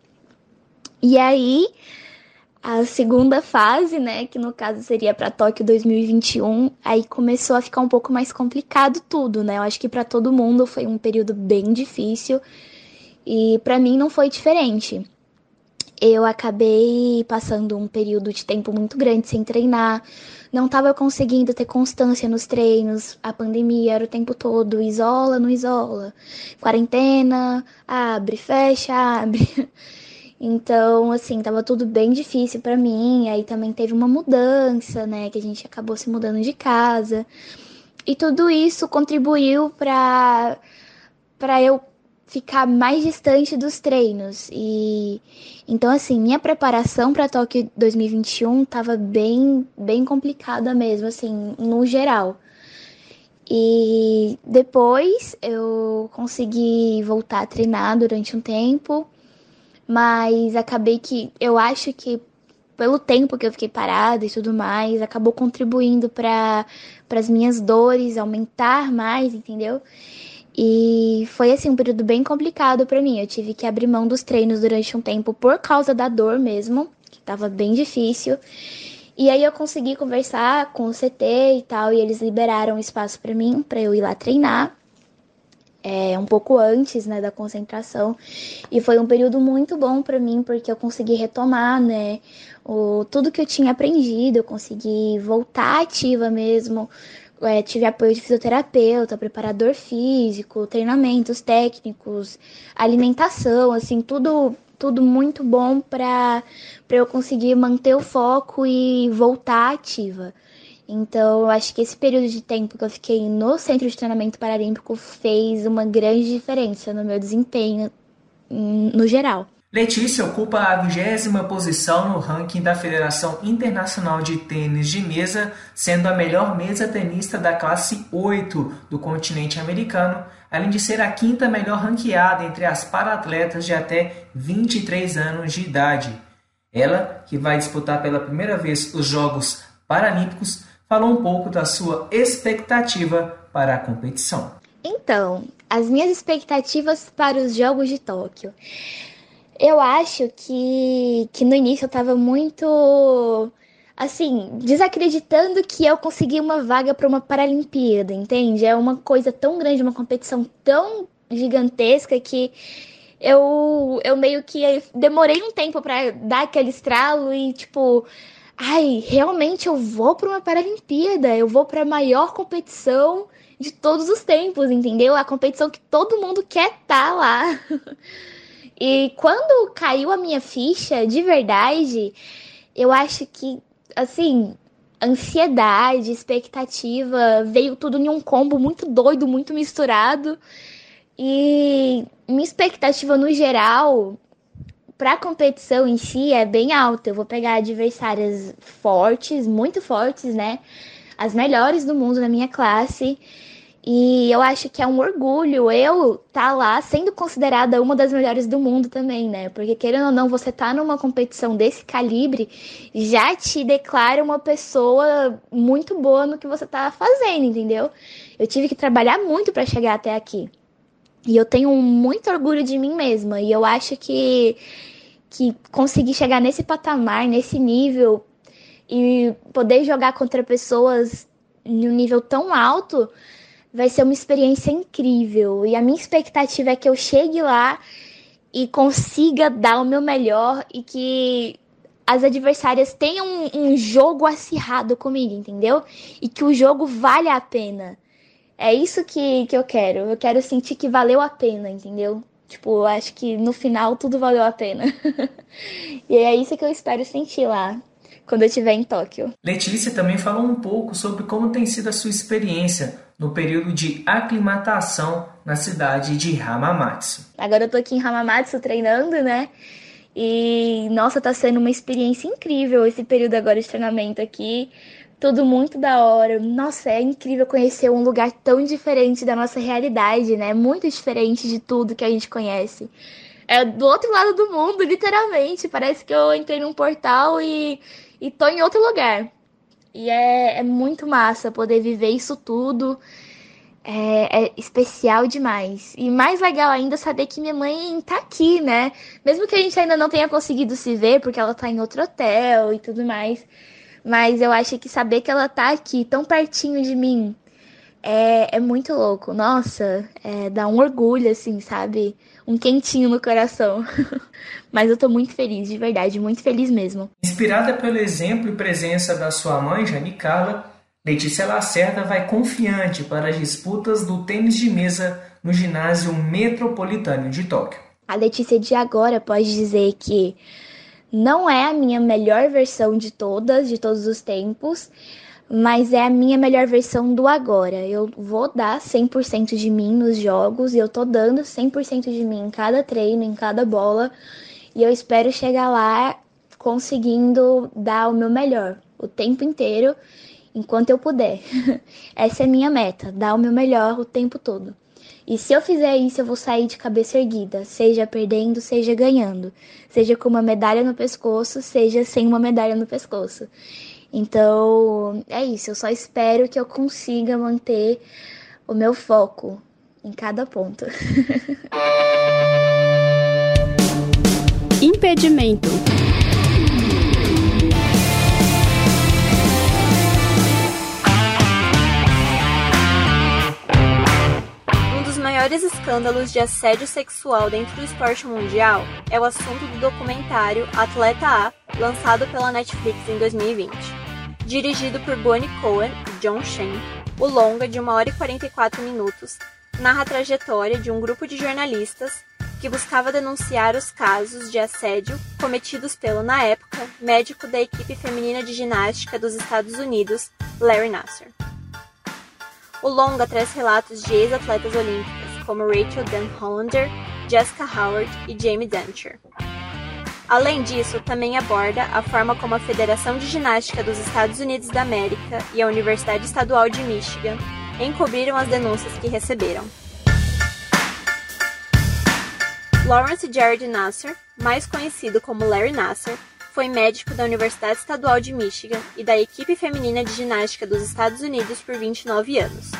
E 1.02 1.18
aí, 1.18 1.68
a 2.62 2.84
segunda 2.84 3.40
fase, 3.40 3.98
né, 3.98 4.26
que 4.26 4.38
no 4.38 4.52
caso 4.52 4.82
seria 4.82 5.14
para 5.14 5.30
Tóquio 5.30 5.64
2021, 5.64 6.70
aí 6.84 7.04
começou 7.04 7.56
a 7.56 7.62
ficar 7.62 7.80
um 7.80 7.88
pouco 7.88 8.12
mais 8.12 8.32
complicado 8.32 9.00
tudo, 9.08 9.44
né? 9.44 9.58
Eu 9.58 9.62
acho 9.62 9.78
que 9.78 9.88
para 9.88 10.04
todo 10.04 10.32
mundo 10.32 10.66
foi 10.66 10.86
um 10.86 10.98
período 10.98 11.32
bem 11.32 11.72
difícil 11.72 12.40
e 13.24 13.60
para 13.62 13.78
mim 13.78 13.96
não 13.96 14.10
foi 14.10 14.28
diferente. 14.28 15.08
Eu 16.00 16.24
acabei 16.24 17.24
passando 17.26 17.76
um 17.76 17.88
período 17.88 18.32
de 18.32 18.44
tempo 18.44 18.72
muito 18.72 18.96
grande 18.96 19.28
sem 19.28 19.42
treinar, 19.42 20.02
não 20.52 20.66
estava 20.66 20.94
conseguindo 20.94 21.52
ter 21.52 21.64
constância 21.64 22.28
nos 22.28 22.46
treinos, 22.46 23.18
a 23.22 23.32
pandemia 23.32 23.94
era 23.94 24.04
o 24.04 24.08
tempo 24.08 24.34
todo, 24.34 24.80
isola, 24.80 25.38
não 25.38 25.50
isola, 25.50 26.14
quarentena, 26.60 27.64
abre, 27.86 28.36
fecha, 28.36 28.94
abre. 29.22 29.68
Então, 30.40 31.10
assim, 31.10 31.42
tava 31.42 31.62
tudo 31.62 31.84
bem 31.84 32.12
difícil 32.12 32.60
para 32.60 32.76
mim. 32.76 33.28
Aí 33.28 33.42
também 33.44 33.72
teve 33.72 33.92
uma 33.92 34.06
mudança, 34.06 35.06
né? 35.06 35.30
Que 35.30 35.38
a 35.38 35.42
gente 35.42 35.66
acabou 35.66 35.96
se 35.96 36.08
mudando 36.08 36.40
de 36.40 36.52
casa. 36.52 37.26
E 38.06 38.14
tudo 38.14 38.48
isso 38.50 38.88
contribuiu 38.88 39.70
para 39.70 40.58
para 41.38 41.62
eu 41.62 41.80
ficar 42.26 42.66
mais 42.66 43.02
distante 43.04 43.56
dos 43.56 43.80
treinos. 43.80 44.48
E 44.52 45.20
então 45.66 45.90
assim, 45.90 46.20
minha 46.20 46.38
preparação 46.38 47.12
para 47.12 47.28
Tóquio 47.28 47.70
2021 47.76 48.64
tava 48.64 48.96
bem 48.96 49.66
bem 49.76 50.04
complicada 50.04 50.74
mesmo, 50.74 51.06
assim, 51.08 51.54
no 51.58 51.84
geral. 51.86 52.38
E 53.50 54.38
depois 54.44 55.36
eu 55.42 56.08
consegui 56.12 57.02
voltar 57.02 57.40
a 57.42 57.46
treinar 57.46 57.98
durante 57.98 58.36
um 58.36 58.40
tempo 58.40 59.06
mas 59.88 60.54
acabei 60.54 60.98
que 60.98 61.32
eu 61.40 61.56
acho 61.56 61.94
que 61.94 62.20
pelo 62.76 62.98
tempo 62.98 63.38
que 63.38 63.46
eu 63.46 63.50
fiquei 63.50 63.68
parada 63.68 64.24
e 64.24 64.30
tudo 64.30 64.54
mais, 64.54 65.02
acabou 65.02 65.32
contribuindo 65.32 66.08
para 66.08 66.64
as 67.10 67.28
minhas 67.28 67.60
dores 67.60 68.16
aumentar 68.16 68.92
mais, 68.92 69.34
entendeu? 69.34 69.82
E 70.56 71.26
foi 71.32 71.52
assim 71.52 71.70
um 71.70 71.76
período 71.76 72.04
bem 72.04 72.22
complicado 72.22 72.86
para 72.86 73.02
mim. 73.02 73.18
Eu 73.18 73.26
tive 73.26 73.52
que 73.54 73.66
abrir 73.66 73.88
mão 73.88 74.06
dos 74.06 74.22
treinos 74.22 74.60
durante 74.60 74.96
um 74.96 75.00
tempo 75.00 75.34
por 75.34 75.58
causa 75.58 75.92
da 75.92 76.08
dor 76.08 76.38
mesmo, 76.38 76.88
que 77.10 77.18
estava 77.18 77.48
bem 77.48 77.72
difícil. 77.74 78.36
E 79.16 79.28
aí 79.28 79.42
eu 79.42 79.50
consegui 79.50 79.96
conversar 79.96 80.72
com 80.72 80.86
o 80.86 80.92
CT 80.92 81.58
e 81.58 81.62
tal, 81.66 81.92
e 81.92 82.00
eles 82.00 82.22
liberaram 82.22 82.78
espaço 82.78 83.18
para 83.18 83.34
mim 83.34 83.64
para 83.68 83.80
eu 83.80 83.92
ir 83.92 84.02
lá 84.02 84.14
treinar 84.14 84.77
é, 85.82 86.18
um 86.18 86.26
pouco 86.26 86.58
antes 86.58 87.06
né, 87.06 87.20
da 87.20 87.30
concentração. 87.30 88.16
E 88.70 88.80
foi 88.80 88.98
um 88.98 89.06
período 89.06 89.40
muito 89.40 89.76
bom 89.76 90.02
para 90.02 90.18
mim, 90.18 90.42
porque 90.42 90.70
eu 90.70 90.76
consegui 90.76 91.14
retomar 91.14 91.80
né, 91.80 92.20
o, 92.64 93.04
tudo 93.10 93.32
que 93.32 93.40
eu 93.40 93.46
tinha 93.46 93.70
aprendido, 93.70 94.36
eu 94.36 94.44
consegui 94.44 95.18
voltar 95.20 95.82
ativa 95.82 96.30
mesmo. 96.30 96.88
É, 97.40 97.62
tive 97.62 97.84
apoio 97.84 98.12
de 98.14 98.20
fisioterapeuta, 98.20 99.16
preparador 99.16 99.72
físico, 99.72 100.66
treinamentos 100.66 101.40
técnicos, 101.40 102.38
alimentação, 102.74 103.72
assim, 103.72 104.00
tudo 104.00 104.56
tudo 104.78 105.02
muito 105.02 105.42
bom 105.42 105.80
para 105.80 106.42
eu 106.88 107.04
conseguir 107.04 107.54
manter 107.56 107.96
o 107.96 108.00
foco 108.00 108.64
e 108.64 109.10
voltar 109.10 109.74
ativa. 109.74 110.32
Então, 110.88 111.40
eu 111.40 111.50
acho 111.50 111.74
que 111.74 111.82
esse 111.82 111.94
período 111.94 112.28
de 112.28 112.40
tempo 112.40 112.78
que 112.78 112.84
eu 112.84 112.88
fiquei 112.88 113.28
no 113.28 113.58
Centro 113.58 113.88
de 113.88 113.94
Treinamento 113.94 114.38
Paralímpico 114.38 114.96
fez 114.96 115.66
uma 115.66 115.84
grande 115.84 116.32
diferença 116.32 116.94
no 116.94 117.04
meu 117.04 117.18
desempenho 117.18 117.92
hum, 118.50 118.90
no 118.94 119.06
geral. 119.06 119.46
Letícia 119.70 120.24
ocupa 120.24 120.60
a 120.60 120.76
vigésima 120.76 121.44
posição 121.44 122.08
no 122.08 122.18
ranking 122.18 122.62
da 122.62 122.74
Federação 122.74 123.38
Internacional 123.42 124.22
de 124.22 124.38
Tênis 124.38 124.88
de 124.88 125.02
Mesa, 125.02 125.52
sendo 125.74 126.06
a 126.06 126.14
melhor 126.14 126.56
mesa 126.56 126.88
tenista 126.88 127.36
da 127.36 127.52
classe 127.52 128.06
8 128.10 128.74
do 128.88 128.98
continente 128.98 129.60
americano, 129.60 130.24
além 130.50 130.70
de 130.70 130.80
ser 130.80 131.02
a 131.02 131.12
quinta 131.12 131.50
melhor 131.50 131.80
ranqueada 131.80 132.44
entre 132.44 132.64
as 132.64 132.82
para-atletas 132.82 133.66
de 133.66 133.74
até 133.74 134.24
23 134.34 135.18
anos 135.18 135.52
de 135.52 135.60
idade. 135.60 136.18
Ela, 136.72 137.22
que 137.26 137.36
vai 137.36 137.58
disputar 137.58 138.00
pela 138.00 138.20
primeira 138.20 138.56
vez 138.56 138.94
os 138.94 139.04
Jogos 139.04 139.62
Paralímpicos, 139.86 140.64
falou 140.88 141.10
um 141.10 141.22
pouco 141.22 141.50
da 141.50 141.64
sua 141.64 142.08
expectativa 142.10 143.38
para 143.52 143.74
a 143.74 143.78
competição. 143.78 144.52
Então, 144.82 145.44
as 145.68 145.88
minhas 145.88 146.10
expectativas 146.10 147.12
para 147.14 147.38
os 147.38 147.54
Jogos 147.54 147.88
de 147.88 147.98
Tóquio. 147.98 148.54
Eu 149.58 149.80
acho 149.80 150.30
que, 150.34 151.28
que 151.32 151.44
no 151.44 151.54
início 151.54 151.84
eu 151.84 151.88
estava 151.88 152.14
muito 152.14 153.50
assim, 153.96 154.50
desacreditando 154.62 155.60
que 155.64 155.84
eu 155.84 155.96
consegui 155.96 156.38
uma 156.38 156.62
vaga 156.62 156.94
para 156.94 157.08
uma 157.08 157.20
Paralimpíada, 157.20 158.14
entende? 158.14 158.64
É 158.64 158.76
uma 158.76 158.96
coisa 158.96 159.32
tão 159.32 159.58
grande, 159.58 159.82
uma 159.82 159.92
competição 159.92 160.46
tão 160.62 161.08
gigantesca 161.28 162.18
que 162.20 162.52
eu, 163.20 164.00
eu 164.04 164.16
meio 164.16 164.44
que 164.44 164.80
demorei 164.94 165.42
um 165.42 165.50
tempo 165.50 165.82
para 165.82 166.12
dar 166.12 166.44
aquele 166.44 166.70
estralo 166.70 167.34
e, 167.34 167.52
tipo, 167.52 168.06
ai, 168.58 169.04
realmente 169.06 169.68
eu 169.68 169.76
vou 169.76 170.16
para 170.16 170.28
uma 170.28 170.40
Paralimpíada, 170.40 171.36
eu 171.36 171.46
vou 171.46 171.64
para 171.64 171.82
a 171.82 171.84
maior 171.84 172.34
competição 172.34 173.28
de 173.58 173.72
todos 173.72 174.08
os 174.08 174.24
tempos, 174.24 174.70
entendeu? 174.70 175.14
A 175.14 175.24
competição 175.24 175.70
que 175.70 175.80
todo 175.80 176.20
mundo 176.20 176.44
quer 176.46 176.70
estar 176.70 177.10
tá 177.10 177.14
lá. 177.14 177.60
e 178.80 179.12
quando 179.16 179.72
caiu 179.72 180.10
a 180.10 180.16
minha 180.16 180.40
ficha, 180.40 181.06
de 181.06 181.22
verdade, 181.22 182.12
eu 182.74 182.92
acho 182.92 183.26
que, 183.26 183.60
assim, 183.94 184.56
ansiedade, 185.00 186.10
expectativa, 186.10 187.44
veio 187.44 187.76
tudo 187.76 187.96
em 187.96 188.08
um 188.08 188.20
combo 188.20 188.58
muito 188.58 188.86
doido, 188.86 189.26
muito 189.28 189.54
misturado. 189.54 190.36
E 191.16 192.04
minha 192.28 192.44
expectativa 192.44 193.16
no 193.16 193.32
geral 193.32 194.18
para 194.98 195.12
a 195.12 195.16
competição 195.16 195.86
em 195.86 195.96
si 195.96 196.32
é 196.32 196.44
bem 196.44 196.72
alta. 196.72 197.10
Eu 197.10 197.14
vou 197.14 197.24
pegar 197.24 197.54
adversárias 197.54 198.52
fortes, 198.60 199.46
muito 199.46 199.80
fortes, 199.80 200.34
né? 200.34 200.58
As 201.16 201.32
melhores 201.32 201.84
do 201.84 201.94
mundo 201.94 202.20
na 202.20 202.28
minha 202.28 202.48
classe. 202.48 203.16
E 203.86 204.30
eu 204.30 204.42
acho 204.42 204.68
que 204.68 204.82
é 204.82 204.86
um 204.86 204.98
orgulho 204.98 205.70
eu 205.70 206.16
estar 206.16 206.50
tá 206.50 206.52
lá 206.52 206.82
sendo 206.82 207.12
considerada 207.12 207.80
uma 207.80 207.94
das 207.96 208.12
melhores 208.12 208.46
do 208.46 208.58
mundo 208.58 208.88
também, 208.88 209.28
né? 209.30 209.48
Porque 209.50 209.74
querendo 209.76 210.06
ou 210.06 210.12
não, 210.12 210.28
você 210.28 210.50
tá 210.50 210.74
numa 210.74 210.98
competição 210.98 211.56
desse 211.56 211.84
calibre 211.84 212.48
já 212.92 213.34
te 213.36 213.64
declara 213.64 214.22
uma 214.22 214.38
pessoa 214.38 215.40
muito 215.50 215.98
boa 216.00 216.26
no 216.26 216.38
que 216.38 216.46
você 216.46 216.66
tá 216.66 216.90
fazendo, 216.90 217.44
entendeu? 217.44 217.88
Eu 218.38 218.46
tive 218.46 218.68
que 218.68 218.74
trabalhar 218.74 219.18
muito 219.18 219.52
para 219.52 219.64
chegar 219.64 219.94
até 219.94 220.14
aqui. 220.14 220.50
E 221.28 221.36
eu 221.36 221.44
tenho 221.44 221.70
muito 221.74 222.30
orgulho 222.30 222.64
de 222.64 222.78
mim 222.78 222.94
mesma. 222.94 223.38
E 223.38 223.52
eu 223.52 223.62
acho 223.62 223.98
que, 223.98 224.56
que 225.28 225.54
conseguir 225.70 226.14
chegar 226.14 226.40
nesse 226.40 226.62
patamar, 226.62 227.28
nesse 227.28 227.58
nível, 227.58 228.24
e 228.88 229.34
poder 229.52 229.84
jogar 229.84 230.14
contra 230.14 230.42
pessoas 230.42 231.28
em 231.66 231.86
um 231.86 231.92
nível 231.92 232.22
tão 232.22 232.54
alto, 232.54 233.06
vai 233.74 233.90
ser 233.90 234.04
uma 234.04 234.14
experiência 234.14 234.70
incrível. 234.70 235.66
E 235.66 235.76
a 235.76 235.82
minha 235.82 235.98
expectativa 235.98 236.70
é 236.70 236.76
que 236.76 236.88
eu 236.88 236.96
chegue 236.96 237.42
lá 237.42 237.78
e 238.50 238.66
consiga 238.66 239.50
dar 239.50 239.82
o 239.82 239.84
meu 239.84 240.00
melhor 240.00 240.64
e 240.72 240.82
que 240.82 241.60
as 242.06 242.24
adversárias 242.24 242.94
tenham 242.94 243.26
um, 243.26 243.50
um 243.54 243.76
jogo 243.76 244.24
acirrado 244.24 244.96
comigo, 244.96 245.34
entendeu? 245.34 245.82
E 246.22 246.26
que 246.26 246.42
o 246.42 246.54
jogo 246.54 246.86
vale 246.86 247.28
a 247.28 247.38
pena. 247.38 247.98
É 248.58 248.74
isso 248.74 249.04
que, 249.04 249.46
que 249.46 249.56
eu 249.56 249.62
quero. 249.62 250.00
Eu 250.00 250.16
quero 250.16 250.42
sentir 250.42 250.74
que 250.74 250.88
valeu 250.88 251.20
a 251.20 251.28
pena, 251.28 251.70
entendeu? 251.70 252.24
Tipo, 252.48 252.78
eu 252.78 252.86
acho 252.86 253.14
que 253.14 253.36
no 253.36 253.52
final 253.52 253.94
tudo 253.96 254.18
valeu 254.18 254.42
a 254.42 254.50
pena. 254.50 254.92
e 256.10 256.16
é 256.16 256.34
isso 256.34 256.56
que 256.56 256.64
eu 256.64 256.70
espero 256.70 257.04
sentir 257.04 257.46
lá, 257.46 257.80
quando 258.26 258.42
eu 258.42 258.48
estiver 258.48 258.72
em 258.72 258.82
Tóquio. 258.82 259.32
Letícia 259.44 259.92
também 259.92 260.18
falou 260.18 260.42
um 260.42 260.56
pouco 260.56 260.94
sobre 260.94 261.22
como 261.22 261.50
tem 261.50 261.66
sido 261.66 261.88
a 261.88 261.92
sua 261.92 262.10
experiência 262.10 263.00
no 263.16 263.30
período 263.30 263.72
de 263.72 264.02
aclimatação 264.06 265.28
na 265.44 265.54
cidade 265.54 266.16
de 266.16 266.40
Hamamatsu. 266.40 267.26
Agora 267.36 267.64
eu 267.64 267.68
tô 267.68 267.76
aqui 267.76 267.94
em 267.94 268.02
Hamamatsu 268.02 268.58
treinando, 268.60 269.22
né? 269.22 269.50
E 270.16 270.88
nossa, 270.90 271.20
tá 271.20 271.32
sendo 271.32 271.60
uma 271.60 271.70
experiência 271.70 272.26
incrível 272.26 272.86
esse 272.86 273.04
período 273.04 273.34
agora 273.34 273.60
de 273.60 273.68
treinamento 273.68 274.20
aqui 274.20 274.70
tudo 275.20 275.44
muito 275.44 275.78
da 275.78 276.04
hora. 276.04 276.38
Nossa, 276.38 276.90
é 276.90 277.00
incrível 277.00 277.46
conhecer 277.46 277.90
um 277.90 278.02
lugar 278.02 278.30
tão 278.30 278.62
diferente 278.62 279.24
da 279.24 279.34
nossa 279.34 279.58
realidade, 279.60 280.36
né? 280.36 280.54
Muito 280.54 280.88
diferente 280.88 281.48
de 281.48 281.58
tudo 281.58 281.94
que 281.94 282.04
a 282.04 282.10
gente 282.10 282.28
conhece. 282.28 282.88
É 283.46 283.64
do 283.64 283.86
outro 283.86 284.10
lado 284.12 284.34
do 284.34 284.50
mundo, 284.50 284.82
literalmente. 284.84 285.68
Parece 285.68 286.04
que 286.04 286.14
eu 286.14 286.34
entrei 286.34 286.60
num 286.60 286.72
portal 286.72 287.40
e, 287.40 287.80
e 288.20 288.30
tô 288.30 288.46
em 288.46 288.62
outro 288.62 288.80
lugar. 288.80 289.28
E 289.94 290.08
é, 290.10 290.58
é 290.58 290.62
muito 290.62 291.06
massa 291.06 291.50
poder 291.50 291.80
viver 291.80 292.10
isso 292.10 292.36
tudo. 292.36 292.98
É, 293.82 294.44
é, 294.44 294.52
especial 294.56 295.26
demais. 295.26 295.94
E 295.96 296.10
mais 296.10 296.40
legal 296.40 296.70
ainda 296.70 296.96
saber 296.96 297.26
que 297.26 297.40
minha 297.40 297.54
mãe 297.54 298.00
tá 298.02 298.18
aqui, 298.18 298.60
né? 298.60 298.92
Mesmo 299.24 299.46
que 299.46 299.54
a 299.54 299.58
gente 299.58 299.80
ainda 299.80 299.96
não 299.96 300.10
tenha 300.10 300.28
conseguido 300.28 300.76
se 300.76 300.94
ver, 300.94 301.20
porque 301.20 301.40
ela 301.40 301.54
tá 301.54 301.68
em 301.70 301.80
outro 301.80 302.02
hotel 302.02 302.72
e 302.74 302.78
tudo 302.78 303.04
mais. 303.04 303.44
Mas 304.04 304.40
eu 304.40 304.52
acho 304.52 304.78
que 304.78 304.88
saber 304.88 305.20
que 305.20 305.30
ela 305.30 305.48
tá 305.48 305.70
aqui, 305.70 306.04
tão 306.04 306.24
pertinho 306.24 306.82
de 306.82 306.94
mim, 306.94 307.34
é, 308.02 308.56
é 308.56 308.60
muito 308.60 308.92
louco. 308.94 309.32
Nossa, 309.32 310.08
é, 310.22 310.48
dá 310.50 310.66
um 310.66 310.78
orgulho, 310.78 311.30
assim, 311.30 311.60
sabe? 311.60 312.16
Um 312.46 312.56
quentinho 312.56 313.08
no 313.08 313.20
coração. 313.20 313.84
Mas 314.72 314.88
eu 314.90 314.96
tô 314.96 315.08
muito 315.08 315.32
feliz, 315.34 315.68
de 315.68 315.76
verdade, 315.76 316.18
muito 316.20 316.42
feliz 316.42 316.70
mesmo. 316.70 317.10
Inspirada 317.22 317.74
pelo 317.74 317.98
exemplo 317.98 318.48
e 318.48 318.56
presença 318.56 319.14
da 319.16 319.30
sua 319.30 319.60
mãe, 319.60 319.86
Jane 319.86 320.12
Carla, 320.12 320.72
Letícia 321.04 321.46
Lacerda 321.46 322.02
vai 322.02 322.26
confiante 322.26 323.04
para 323.04 323.28
as 323.28 323.38
disputas 323.38 324.06
do 324.06 324.24
tênis 324.24 324.56
de 324.56 324.68
mesa 324.68 325.22
no 325.42 325.52
ginásio 325.52 326.12
metropolitano 326.12 327.30
de 327.30 327.44
Tóquio. 327.44 327.80
A 328.06 328.14
Letícia 328.14 328.58
de 328.58 328.74
agora 328.74 329.20
pode 329.20 329.54
dizer 329.54 329.94
que 329.98 330.36
não 331.10 331.48
é 331.48 331.64
a 331.64 331.72
minha 331.72 331.98
melhor 332.00 332.50
versão 332.50 332.96
de 332.96 333.10
todas, 333.10 333.68
de 333.68 333.78
todos 333.78 334.06
os 334.06 334.20
tempos, 334.20 334.90
mas 335.50 335.92
é 335.92 336.04
a 336.04 336.10
minha 336.10 336.36
melhor 336.36 336.66
versão 336.66 337.14
do 337.14 337.26
agora. 337.26 337.86
Eu 337.86 338.10
vou 338.16 338.52
dar 338.54 338.80
100% 338.80 339.56
de 339.56 339.70
mim 339.70 339.94
nos 339.94 340.18
jogos 340.18 340.74
e 340.74 340.78
eu 340.78 340.88
tô 340.88 341.04
dando 341.04 341.42
100% 341.42 342.02
de 342.02 342.24
mim 342.24 342.40
em 342.46 342.50
cada 342.50 342.82
treino, 342.82 343.22
em 343.22 343.34
cada 343.34 343.64
bola, 343.64 344.10
e 344.74 344.82
eu 344.82 344.90
espero 344.90 345.32
chegar 345.32 345.70
lá 345.70 346.18
conseguindo 346.58 347.70
dar 347.74 348.08
o 348.08 348.12
meu 348.12 348.28
melhor 348.28 348.78
o 348.98 349.06
tempo 349.06 349.44
inteiro, 349.44 349.94
enquanto 350.54 350.90
eu 350.90 350.98
puder. 350.98 351.40
Essa 352.14 352.42
é 352.42 352.46
a 352.46 352.48
minha 352.48 352.68
meta, 352.68 353.12
dar 353.12 353.34
o 353.34 353.38
meu 353.38 353.52
melhor 353.52 353.98
o 353.98 354.04
tempo 354.04 354.38
todo. 354.38 354.74
E 355.28 355.36
se 355.36 355.52
eu 355.52 355.60
fizer 355.60 355.94
isso, 355.98 356.22
eu 356.22 356.24
vou 356.24 356.36
sair 356.36 356.66
de 356.66 356.78
cabeça 356.78 357.18
erguida, 357.18 357.62
seja 357.62 358.06
perdendo, 358.06 358.62
seja 358.62 358.94
ganhando, 358.94 359.52
seja 359.90 360.16
com 360.16 360.26
uma 360.26 360.40
medalha 360.40 360.82
no 360.82 360.94
pescoço, 360.94 361.60
seja 361.60 362.02
sem 362.02 362.26
uma 362.26 362.38
medalha 362.38 362.74
no 362.74 362.86
pescoço. 362.86 363.46
Então, 364.10 365.22
é 365.28 365.44
isso, 365.44 365.70
eu 365.70 365.74
só 365.74 365.90
espero 365.90 366.48
que 366.48 366.58
eu 366.58 366.64
consiga 366.64 367.36
manter 367.36 368.00
o 368.66 368.72
meu 368.72 368.94
foco 368.94 369.60
em 370.02 370.12
cada 370.12 370.46
ponto. 370.46 370.86
Impedimento. 374.80 375.68
Maiores 385.48 385.62
escândalos 385.62 386.30
de 386.30 386.38
assédio 386.38 386.86
sexual 386.86 387.48
dentro 387.48 387.74
do 387.74 387.82
esporte 387.82 388.26
mundial 388.26 388.82
é 389.10 389.18
o 389.18 389.24
assunto 389.24 389.66
do 389.72 389.80
documentário 389.80 390.68
Atleta 390.76 391.26
A, 391.26 391.52
lançado 391.78 392.26
pela 392.26 392.52
Netflix 392.52 392.98
em 393.08 393.18
2020. 393.18 393.72
Dirigido 394.44 395.00
por 395.00 395.16
Bonnie 395.16 395.48
Cohen 395.62 395.90
e 395.90 396.20
John 396.20 396.44
Shen, 396.44 396.74
o 397.18 397.26
longa, 397.26 397.66
de 397.66 397.80
1 397.80 397.88
hora 397.88 398.10
e 398.10 398.12
44 398.12 398.82
minutos, 398.82 399.38
narra 399.80 400.02
a 400.02 400.04
trajetória 400.04 400.78
de 400.78 400.90
um 400.90 401.00
grupo 401.00 401.26
de 401.26 401.38
jornalistas 401.38 402.22
que 402.60 402.68
buscava 402.68 403.10
denunciar 403.10 403.74
os 403.74 403.90
casos 403.90 404.52
de 404.52 404.58
assédio 404.58 405.18
cometidos 405.40 405.96
pelo, 405.96 406.22
na 406.22 406.42
época, 406.42 406.86
médico 407.00 407.46
da 407.46 407.58
equipe 407.58 407.96
feminina 407.96 408.42
de 408.42 408.52
ginástica 408.52 409.18
dos 409.18 409.34
Estados 409.34 409.78
Unidos, 409.78 410.30
Larry 410.60 410.90
Nassar. 410.90 411.28
O 412.82 412.88
longa 412.88 413.26
traz 413.26 413.54
relatos 413.54 414.02
de 414.02 414.12
ex-atletas 414.12 414.74
olímpicas 414.74 415.27
como 415.48 415.66
Rachel 415.66 416.04
Dan 416.04 416.28
Hollander, 416.38 416.90
Jessica 417.26 417.64
Howard 417.64 418.10
e 418.28 418.36
Jamie 418.38 418.68
Dancher. 418.68 419.18
Além 420.28 420.62
disso, 420.62 421.00
também 421.00 421.38
aborda 421.38 421.84
a 421.84 422.02
forma 422.02 422.36
como 422.36 422.54
a 422.54 422.60
Federação 422.60 423.16
de 423.16 423.26
Ginástica 423.26 423.82
dos 423.82 423.98
Estados 423.98 424.40
Unidos 424.40 424.68
da 424.68 424.82
América 424.82 425.38
e 425.54 425.62
a 425.62 425.66
Universidade 425.66 426.26
Estadual 426.26 426.68
de 426.68 426.82
Michigan 426.82 427.38
encobriram 427.80 428.36
as 428.36 428.46
denúncias 428.46 428.92
que 428.98 429.08
receberam. 429.08 429.64
Lawrence 432.86 433.26
Jared 433.32 433.66
Nasser, 433.66 434.14
mais 434.36 434.66
conhecido 434.66 435.18
como 435.18 435.46
Larry 435.46 435.72
Nasser, 435.72 436.14
foi 436.52 436.68
médico 436.68 437.14
da 437.14 437.24
Universidade 437.24 437.78
Estadual 437.78 438.20
de 438.20 438.34
Michigan 438.34 438.80
e 438.98 439.02
da 439.02 439.18
equipe 439.18 439.56
feminina 439.56 440.04
de 440.04 440.12
ginástica 440.12 440.66
dos 440.66 440.82
Estados 440.82 441.22
Unidos 441.22 441.62
por 441.62 441.74
29 441.74 442.38
anos. 442.38 442.70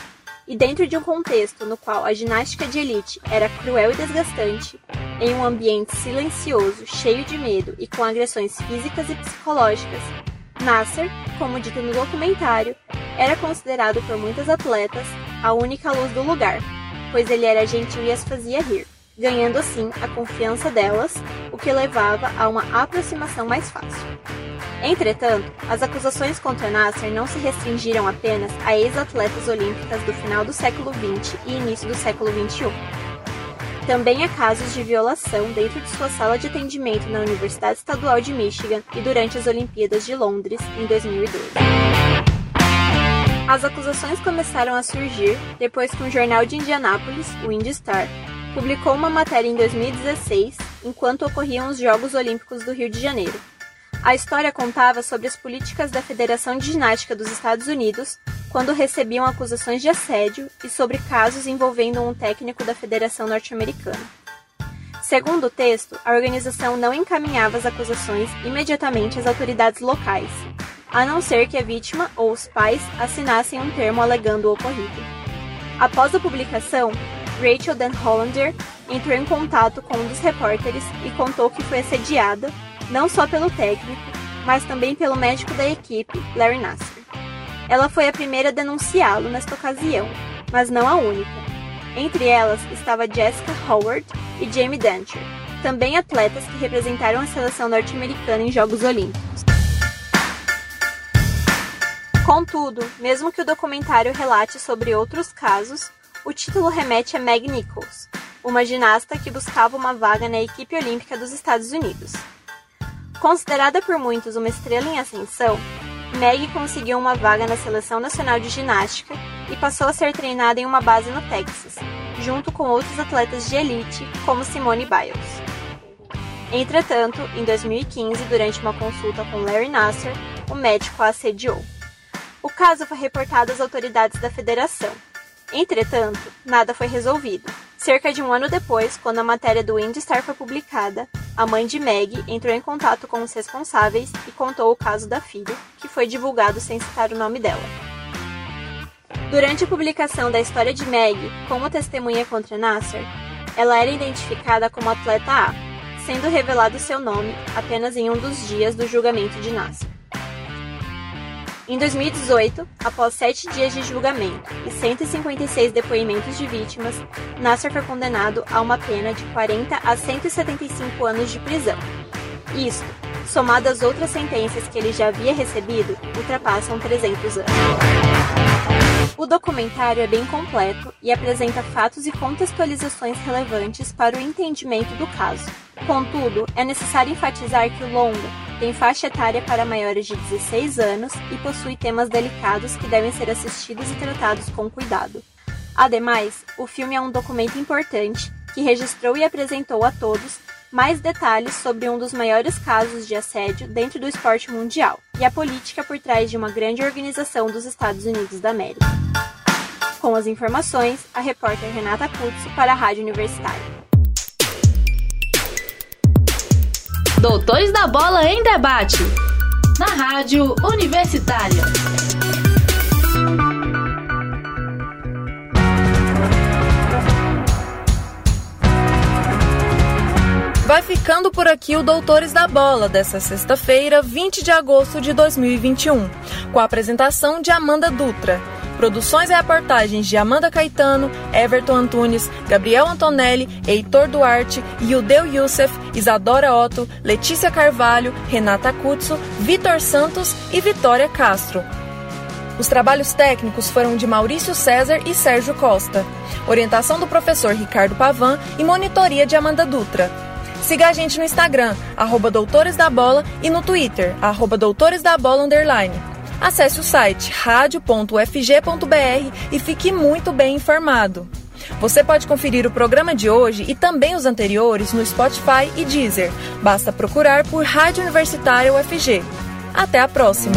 E 0.49 0.57
dentro 0.57 0.87
de 0.87 0.97
um 0.97 1.03
contexto 1.03 1.67
no 1.67 1.77
qual 1.77 2.07
a 2.07 2.15
ginástica 2.15 2.67
de 2.67 2.79
elite 2.79 3.21
era 3.31 3.51
cruel 3.51 3.93
e 3.93 3.95
desgastante, 3.95 4.81
em 5.21 5.35
um 5.35 5.45
ambiente 5.45 5.95
silencioso, 5.95 6.87
cheio 6.87 7.23
de 7.23 7.37
medo 7.37 7.75
e 7.79 7.87
com 7.87 8.03
agressões 8.03 8.57
físicas 8.63 9.11
e 9.11 9.15
psicológicas, 9.15 10.01
Nasser, 10.65 11.11
como 11.39 11.61
dito 11.61 11.83
no 11.83 11.93
documentário, 11.93 12.75
era 13.19 13.37
considerado 13.37 14.01
por 14.07 14.17
muitas 14.17 14.49
atletas 14.49 15.07
a 15.45 15.53
única 15.53 15.93
luz 15.93 16.11
do 16.13 16.23
lugar, 16.23 16.61
pois 17.13 17.31
ele 17.31 17.45
era 17.45 17.67
gentil 17.67 18.03
e 18.05 18.11
as 18.11 18.25
fazia 18.25 18.63
rir, 18.63 18.87
ganhando 19.19 19.59
assim 19.59 19.91
a 20.01 20.09
confiança 20.09 20.71
delas, 20.71 21.15
o 21.51 21.59
que 21.59 21.73
levava 21.73 22.31
a 22.39 22.49
uma 22.49 22.63
aproximação 22.73 23.47
mais 23.47 23.69
fácil. 23.71 24.07
Entretanto, 24.83 25.51
as 25.69 25.83
acusações 25.83 26.39
contra 26.39 26.71
Nasser 26.71 27.11
não 27.11 27.27
se 27.27 27.39
restringiram 27.39 28.07
apenas 28.07 28.53
a 28.65 28.79
ex-atletas 28.79 29.49
olímpicas 29.49 30.01
do 30.05 30.13
final 30.13 30.45
do 30.45 30.53
século 30.53 30.93
XX 30.95 31.37
e 31.47 31.55
início 31.55 31.89
do 31.89 31.97
século 31.97 32.31
XXI. 32.31 32.67
Também 33.89 34.23
há 34.23 34.29
casos 34.29 34.73
de 34.75 34.83
violação 34.83 35.51
dentro 35.53 35.81
de 35.81 35.89
sua 35.91 36.09
sala 36.11 36.39
de 36.39 36.47
atendimento 36.47 37.09
na 37.09 37.21
Universidade 37.21 37.79
Estadual 37.79 38.21
de 38.21 38.33
Michigan 38.33 38.83
e 38.95 39.01
durante 39.01 39.39
as 39.39 39.47
Olimpíadas 39.47 40.07
de 40.07 40.15
Londres, 40.15 40.61
em 40.79 40.87
2012. 40.87 41.39
As 43.49 43.65
acusações 43.65 44.21
começaram 44.21 44.75
a 44.75 44.83
surgir 44.83 45.37
depois 45.59 45.91
que 45.91 46.03
um 46.03 46.11
jornal 46.11 46.45
de 46.45 46.57
Indianápolis, 46.57 47.27
o 47.47 47.51
Indy 47.51 47.73
Star, 47.73 48.07
publicou 48.55 48.95
uma 48.95 49.11
matéria 49.11 49.49
em 49.49 49.55
2016, 49.55 50.57
enquanto 50.85 51.27
ocorriam 51.27 51.69
os 51.69 51.79
Jogos 51.79 52.15
Olímpicos 52.15 52.65
do 52.65 52.73
Rio 52.73 52.91
de 52.91 53.01
Janeiro, 53.01 53.39
a 54.03 54.15
história 54.15 54.53
contava 54.53 55.03
sobre 55.03 55.27
as 55.27 55.37
políticas 55.37 55.91
da 55.91 56.01
Federação 56.01 56.57
de 56.57 56.73
Ginástica 56.73 57.17
dos 57.17 57.31
Estados 57.31 57.67
Unidos 57.67 58.19
quando 58.49 58.73
recebiam 58.73 59.27
acusações 59.27 59.83
de 59.83 59.89
assédio 59.89 60.49
e 60.65 60.69
sobre 60.69 60.99
casos 61.09 61.47
envolvendo 61.47 62.03
um 62.03 62.15
técnico 62.15 62.65
da 62.65 62.75
Federação 62.75 63.27
Norte-Americana. 63.27 64.01
Segundo 65.03 65.49
o 65.49 65.51
texto, 65.51 65.99
a 66.05 66.13
organização 66.13 66.77
não 66.77 66.95
encaminhava 66.95 67.59
as 67.59 67.67
acusações 67.67 68.31
imediatamente 68.45 69.19
às 69.19 69.27
autoridades 69.27 69.81
locais, 69.81 70.31
a 70.91 71.05
não 71.05 71.21
ser 71.21 71.49
que 71.49 71.59
a 71.59 71.63
vítima 71.63 72.11
ou 72.17 72.31
os 72.31 72.47
pais 72.47 72.81
assinassem 72.99 73.61
um 73.61 73.71
termo 73.73 74.01
alegando 74.01 74.49
o 74.49 74.53
ocorrido. 74.53 75.03
Após 75.79 76.15
a 76.15 76.21
publicação, 76.21 76.93
Rachel 77.41 77.75
Dan 77.75 77.93
Hollander 78.05 78.55
entrou 78.91 79.17
em 79.17 79.25
contato 79.25 79.81
com 79.83 79.97
um 79.97 80.09
dos 80.09 80.19
repórteres 80.19 80.83
e 81.05 81.11
contou 81.13 81.49
que 81.51 81.63
foi 81.65 81.81
assediada 81.81 82.53
não 82.91 83.09
só 83.09 83.27
pelo 83.27 83.51
técnico, 83.51 84.01
mas 84.45 84.65
também 84.65 84.95
pelo 84.95 85.17
médico 85.17 85.53
da 85.55 85.69
equipe, 85.69 86.19
Larry 86.35 86.59
Nasser. 86.59 86.87
Ela 87.69 87.89
foi 87.89 88.09
a 88.09 88.13
primeira 88.13 88.49
a 88.49 88.53
denunciá-lo 88.53 89.29
nesta 89.29 89.55
ocasião, 89.55 90.09
mas 90.51 90.71
não 90.71 90.89
a 90.89 90.95
única. 90.95 91.31
Entre 91.97 92.27
elas 92.27 92.61
estava 92.73 93.07
Jessica 93.07 93.53
Howard 93.69 94.07
e 94.41 94.51
Jamie 94.51 94.79
Dancher, 94.79 95.21
também 95.63 95.97
atletas 95.97 96.45
que 96.45 96.57
representaram 96.59 97.21
a 97.21 97.27
seleção 97.27 97.69
norte-americana 97.69 98.43
em 98.43 98.53
Jogos 98.53 98.83
Olímpicos. 98.83 99.45
Contudo, 102.25 102.85
mesmo 102.99 103.33
que 103.33 103.41
o 103.41 103.45
documentário 103.45 104.13
relate 104.13 104.59
sobre 104.59 104.95
outros 104.95 105.33
casos, 105.33 105.91
o 106.29 106.33
título 106.35 106.69
remete 106.69 107.17
a 107.17 107.19
Meg 107.19 107.51
Nichols, 107.51 108.07
uma 108.45 108.63
ginasta 108.63 109.19
que 109.19 109.31
buscava 109.31 109.79
uma 109.79 109.95
vaga 109.95 110.29
na 110.29 110.43
equipe 110.43 110.77
olímpica 110.77 111.17
dos 111.17 111.33
Estados 111.33 111.73
Unidos. 111.73 112.13
Considerada 113.19 113.81
por 113.81 113.99
muitos 113.99 114.37
uma 114.37 114.51
estrela 114.51 114.87
em 114.91 114.99
ascensão, 114.99 115.59
Meg 116.19 116.47
conseguiu 116.49 116.99
uma 116.99 117.15
vaga 117.15 117.47
na 117.47 117.57
Seleção 117.57 117.99
Nacional 117.99 118.39
de 118.39 118.51
Ginástica 118.51 119.15
e 119.51 119.57
passou 119.57 119.87
a 119.87 119.93
ser 119.95 120.13
treinada 120.13 120.61
em 120.61 120.67
uma 120.67 120.83
base 120.83 121.11
no 121.11 121.27
Texas, 121.31 121.77
junto 122.21 122.53
com 122.53 122.65
outros 122.65 122.99
atletas 123.01 123.49
de 123.49 123.57
elite, 123.57 124.05
como 124.27 124.45
Simone 124.45 124.85
Biles. 124.85 125.41
Entretanto, 126.53 127.23
em 127.39 127.45
2015, 127.47 128.23
durante 128.25 128.61
uma 128.61 128.75
consulta 128.75 129.25
com 129.31 129.39
Larry 129.39 129.71
Nasser, 129.71 130.13
o 130.51 130.55
médico 130.55 131.03
a 131.03 131.07
assediou. 131.07 131.65
O 132.43 132.51
caso 132.51 132.85
foi 132.85 132.99
reportado 132.99 133.51
às 133.51 133.63
autoridades 133.63 134.21
da 134.21 134.29
federação. 134.29 134.93
Entretanto, 135.53 136.21
nada 136.45 136.75
foi 136.75 136.87
resolvido. 136.87 137.51
Cerca 137.77 138.13
de 138.13 138.21
um 138.21 138.33
ano 138.33 138.49
depois, 138.49 138.97
quando 138.97 139.19
a 139.19 139.25
matéria 139.25 139.63
do 139.63 139.79
IndyStar 139.79 140.23
foi 140.23 140.35
publicada, 140.35 141.09
a 141.37 141.47
mãe 141.47 141.67
de 141.67 141.79
Meg 141.79 142.25
entrou 142.27 142.53
em 142.53 142.61
contato 142.61 143.07
com 143.07 143.23
os 143.23 143.33
responsáveis 143.33 144.11
e 144.27 144.33
contou 144.33 144.71
o 144.73 144.77
caso 144.77 145.09
da 145.09 145.21
filha, 145.21 145.55
que 145.79 145.89
foi 145.89 146.07
divulgado 146.07 146.61
sem 146.61 146.81
citar 146.81 147.13
o 147.13 147.17
nome 147.17 147.39
dela. 147.39 147.63
Durante 149.31 149.65
a 149.65 149.67
publicação 149.67 150.31
da 150.31 150.41
história 150.41 150.75
de 150.75 150.85
Meg 150.87 151.19
como 151.47 151.71
testemunha 151.71 152.25
contra 152.27 152.59
Nasser, 152.59 153.03
ela 153.57 153.79
era 153.79 153.91
identificada 153.91 154.69
como 154.69 154.91
atleta 154.91 155.31
A, 155.31 155.55
sendo 156.05 156.29
revelado 156.29 156.79
seu 156.79 156.99
nome 156.99 157.35
apenas 157.57 157.97
em 157.97 158.11
um 158.11 158.17
dos 158.17 158.49
dias 158.49 158.75
do 158.75 158.87
julgamento 158.87 159.39
de 159.41 159.51
Nasser. 159.51 159.98
Em 161.69 161.77
2018, 161.77 162.67
após 162.83 163.13
sete 163.13 163.47
dias 163.51 163.75
de 163.75 163.83
julgamento 163.83 164.51
e 164.67 164.71
156 164.71 165.71
depoimentos 165.71 166.39
de 166.39 166.47
vítimas, 166.47 166.95
Nasser 167.43 167.71
foi 167.71 167.83
condenado 167.83 168.43
a 168.51 168.63
uma 168.63 168.79
pena 168.79 169.13
de 169.13 169.23
40 169.35 169.77
a 169.77 169.95
175 169.95 171.05
anos 171.05 171.31
de 171.31 171.39
prisão. 171.41 171.77
Isto, 172.57 172.87
somado 173.27 173.69
às 173.69 173.83
outras 173.83 174.09
sentenças 174.09 174.67
que 174.69 174.79
ele 174.79 174.95
já 174.95 175.09
havia 175.09 175.35
recebido, 175.35 175.95
ultrapassam 176.17 176.79
300 176.79 177.37
anos. 177.37 177.53
O 179.19 179.27
documentário 179.27 180.03
é 180.03 180.07
bem 180.07 180.25
completo 180.25 180.95
e 181.03 181.13
apresenta 181.13 181.63
fatos 181.63 182.07
e 182.07 182.13
contextualizações 182.13 183.19
relevantes 183.19 183.93
para 183.93 184.17
o 184.17 184.21
entendimento 184.21 184.95
do 184.95 185.07
caso. 185.19 185.45
Contudo, 185.87 186.47
é 186.55 186.65
necessário 186.65 187.13
enfatizar 187.13 187.71
que 187.71 187.85
o 187.85 187.93
longa 187.93 188.49
tem 188.59 188.73
faixa 188.73 189.07
etária 189.07 189.41
para 189.41 189.65
maiores 189.65 190.07
de 190.07 190.17
16 190.17 190.79
anos 190.79 191.13
e 191.33 191.37
possui 191.39 191.77
temas 191.77 192.09
delicados 192.09 192.77
que 192.77 192.89
devem 192.89 193.13
ser 193.13 193.31
assistidos 193.31 193.91
e 193.91 193.95
tratados 193.95 194.49
com 194.51 194.69
cuidado. 194.69 195.23
Ademais, 195.77 196.45
o 196.59 196.67
filme 196.67 196.97
é 196.97 197.01
um 197.01 197.11
documento 197.11 197.57
importante 197.57 198.33
que 198.53 198.63
registrou 198.63 199.17
e 199.17 199.23
apresentou 199.23 199.85
a 199.85 199.93
todos 199.93 200.39
mais 200.73 201.01
detalhes 201.01 201.55
sobre 201.55 201.89
um 201.89 201.99
dos 201.99 202.13
maiores 202.13 202.59
casos 202.59 203.07
de 203.07 203.15
assédio 203.15 203.69
dentro 203.69 204.01
do 204.01 204.09
esporte 204.09 204.51
mundial 204.51 204.99
e 205.19 205.25
a 205.25 205.31
política 205.31 205.85
por 205.85 205.99
trás 205.99 206.31
de 206.31 206.37
uma 206.37 206.51
grande 206.51 206.83
organização 206.83 207.47
dos 207.47 207.65
Estados 207.65 208.05
Unidos 208.05 208.41
da 208.41 208.51
América. 208.51 208.87
Com 210.01 210.15
as 210.15 210.27
informações, 210.27 211.07
a 211.15 211.21
repórter 211.21 211.73
Renata 211.73 212.09
Kutsu 212.09 212.55
para 212.55 212.73
a 212.73 212.75
Rádio 212.75 213.03
Universitária. 213.03 213.78
Doutores 217.21 217.73
da 217.73 217.89
Bola 217.89 218.25
em 218.29 218.45
Debate, 218.45 218.99
na 219.77 219.87
Rádio 219.87 220.55
Universitária. 220.63 221.65
Vai 230.65 230.81
ficando 230.83 231.33
por 231.33 231.49
aqui 231.49 231.77
o 231.77 231.83
Doutores 231.83 232.33
da 232.33 232.47
Bola 232.47 232.89
dessa 232.89 233.19
sexta-feira, 233.19 234.01
20 234.01 234.45
de 234.45 234.53
agosto 234.53 235.01
de 235.01 235.13
2021, 235.13 236.09
com 236.53 236.61
a 236.61 236.65
apresentação 236.65 237.43
de 237.43 237.51
Amanda 237.51 237.91
Dutra. 237.91 238.41
Produções 238.79 239.29
e 239.29 239.35
reportagens 239.35 240.07
de 240.07 240.17
Amanda 240.17 240.53
Caetano, 240.53 241.11
Everton 241.33 241.75
Antunes, 241.75 242.31
Gabriel 242.49 242.87
Antonelli, 242.87 243.49
Heitor 243.67 244.07
Duarte, 244.07 244.63
Yudeu 244.81 245.27
Youssef, 245.27 245.75
Isadora 245.95 246.55
Otto, 246.55 246.89
Letícia 247.03 247.51
Carvalho, 247.51 248.15
Renata 248.29 248.73
Cutso, 248.73 249.19
Vitor 249.41 249.81
Santos 249.81 250.33
e 250.53 250.61
Vitória 250.61 251.09
Castro. 251.09 251.61
Os 252.57 252.69
trabalhos 252.69 253.13
técnicos 253.13 253.69
foram 253.69 253.97
de 253.97 254.07
Maurício 254.07 254.55
César 254.55 255.01
e 255.05 255.13
Sérgio 255.13 255.55
Costa. 255.55 256.07
Orientação 256.47 257.01
do 257.01 257.07
professor 257.07 257.53
Ricardo 257.55 257.97
Pavan 257.97 258.39
e 258.61 258.65
monitoria 258.65 259.27
de 259.27 259.35
Amanda 259.35 259.67
Dutra. 259.67 260.09
Siga 260.63 260.87
a 260.89 260.93
gente 260.93 261.19
no 261.19 261.25
Instagram, 261.25 261.75
arroba 261.97 262.31
Doutores 262.31 262.77
da 262.77 262.89
Bola, 262.89 263.25
e 263.43 263.51
no 263.51 263.61
Twitter, 263.61 264.15
arroba 264.23 264.57
Doutores 264.57 265.03
da 265.03 265.19
Bola 265.19 265.43
Underline. 265.43 266.18
Acesse 266.41 266.81
o 266.81 266.83
site 266.83 267.31
radio.fg.br 267.31 268.13
e 269.51 269.59
fique 269.59 269.91
muito 269.93 270.33
bem 270.33 270.57
informado. 270.57 271.29
Você 271.81 272.03
pode 272.03 272.27
conferir 272.27 272.67
o 272.67 272.71
programa 272.71 273.15
de 273.15 273.29
hoje 273.29 273.65
e 273.69 273.75
também 273.75 274.15
os 274.15 274.25
anteriores 274.25 274.93
no 274.93 275.05
Spotify 275.05 275.71
e 275.77 275.85
Deezer. 275.85 276.31
Basta 276.63 276.93
procurar 276.93 277.47
por 277.47 277.65
Rádio 277.65 278.03
Universitária 278.03 278.73
UFG. 278.73 279.23
Até 279.75 280.01
a 280.01 280.09
próxima! 280.09 280.55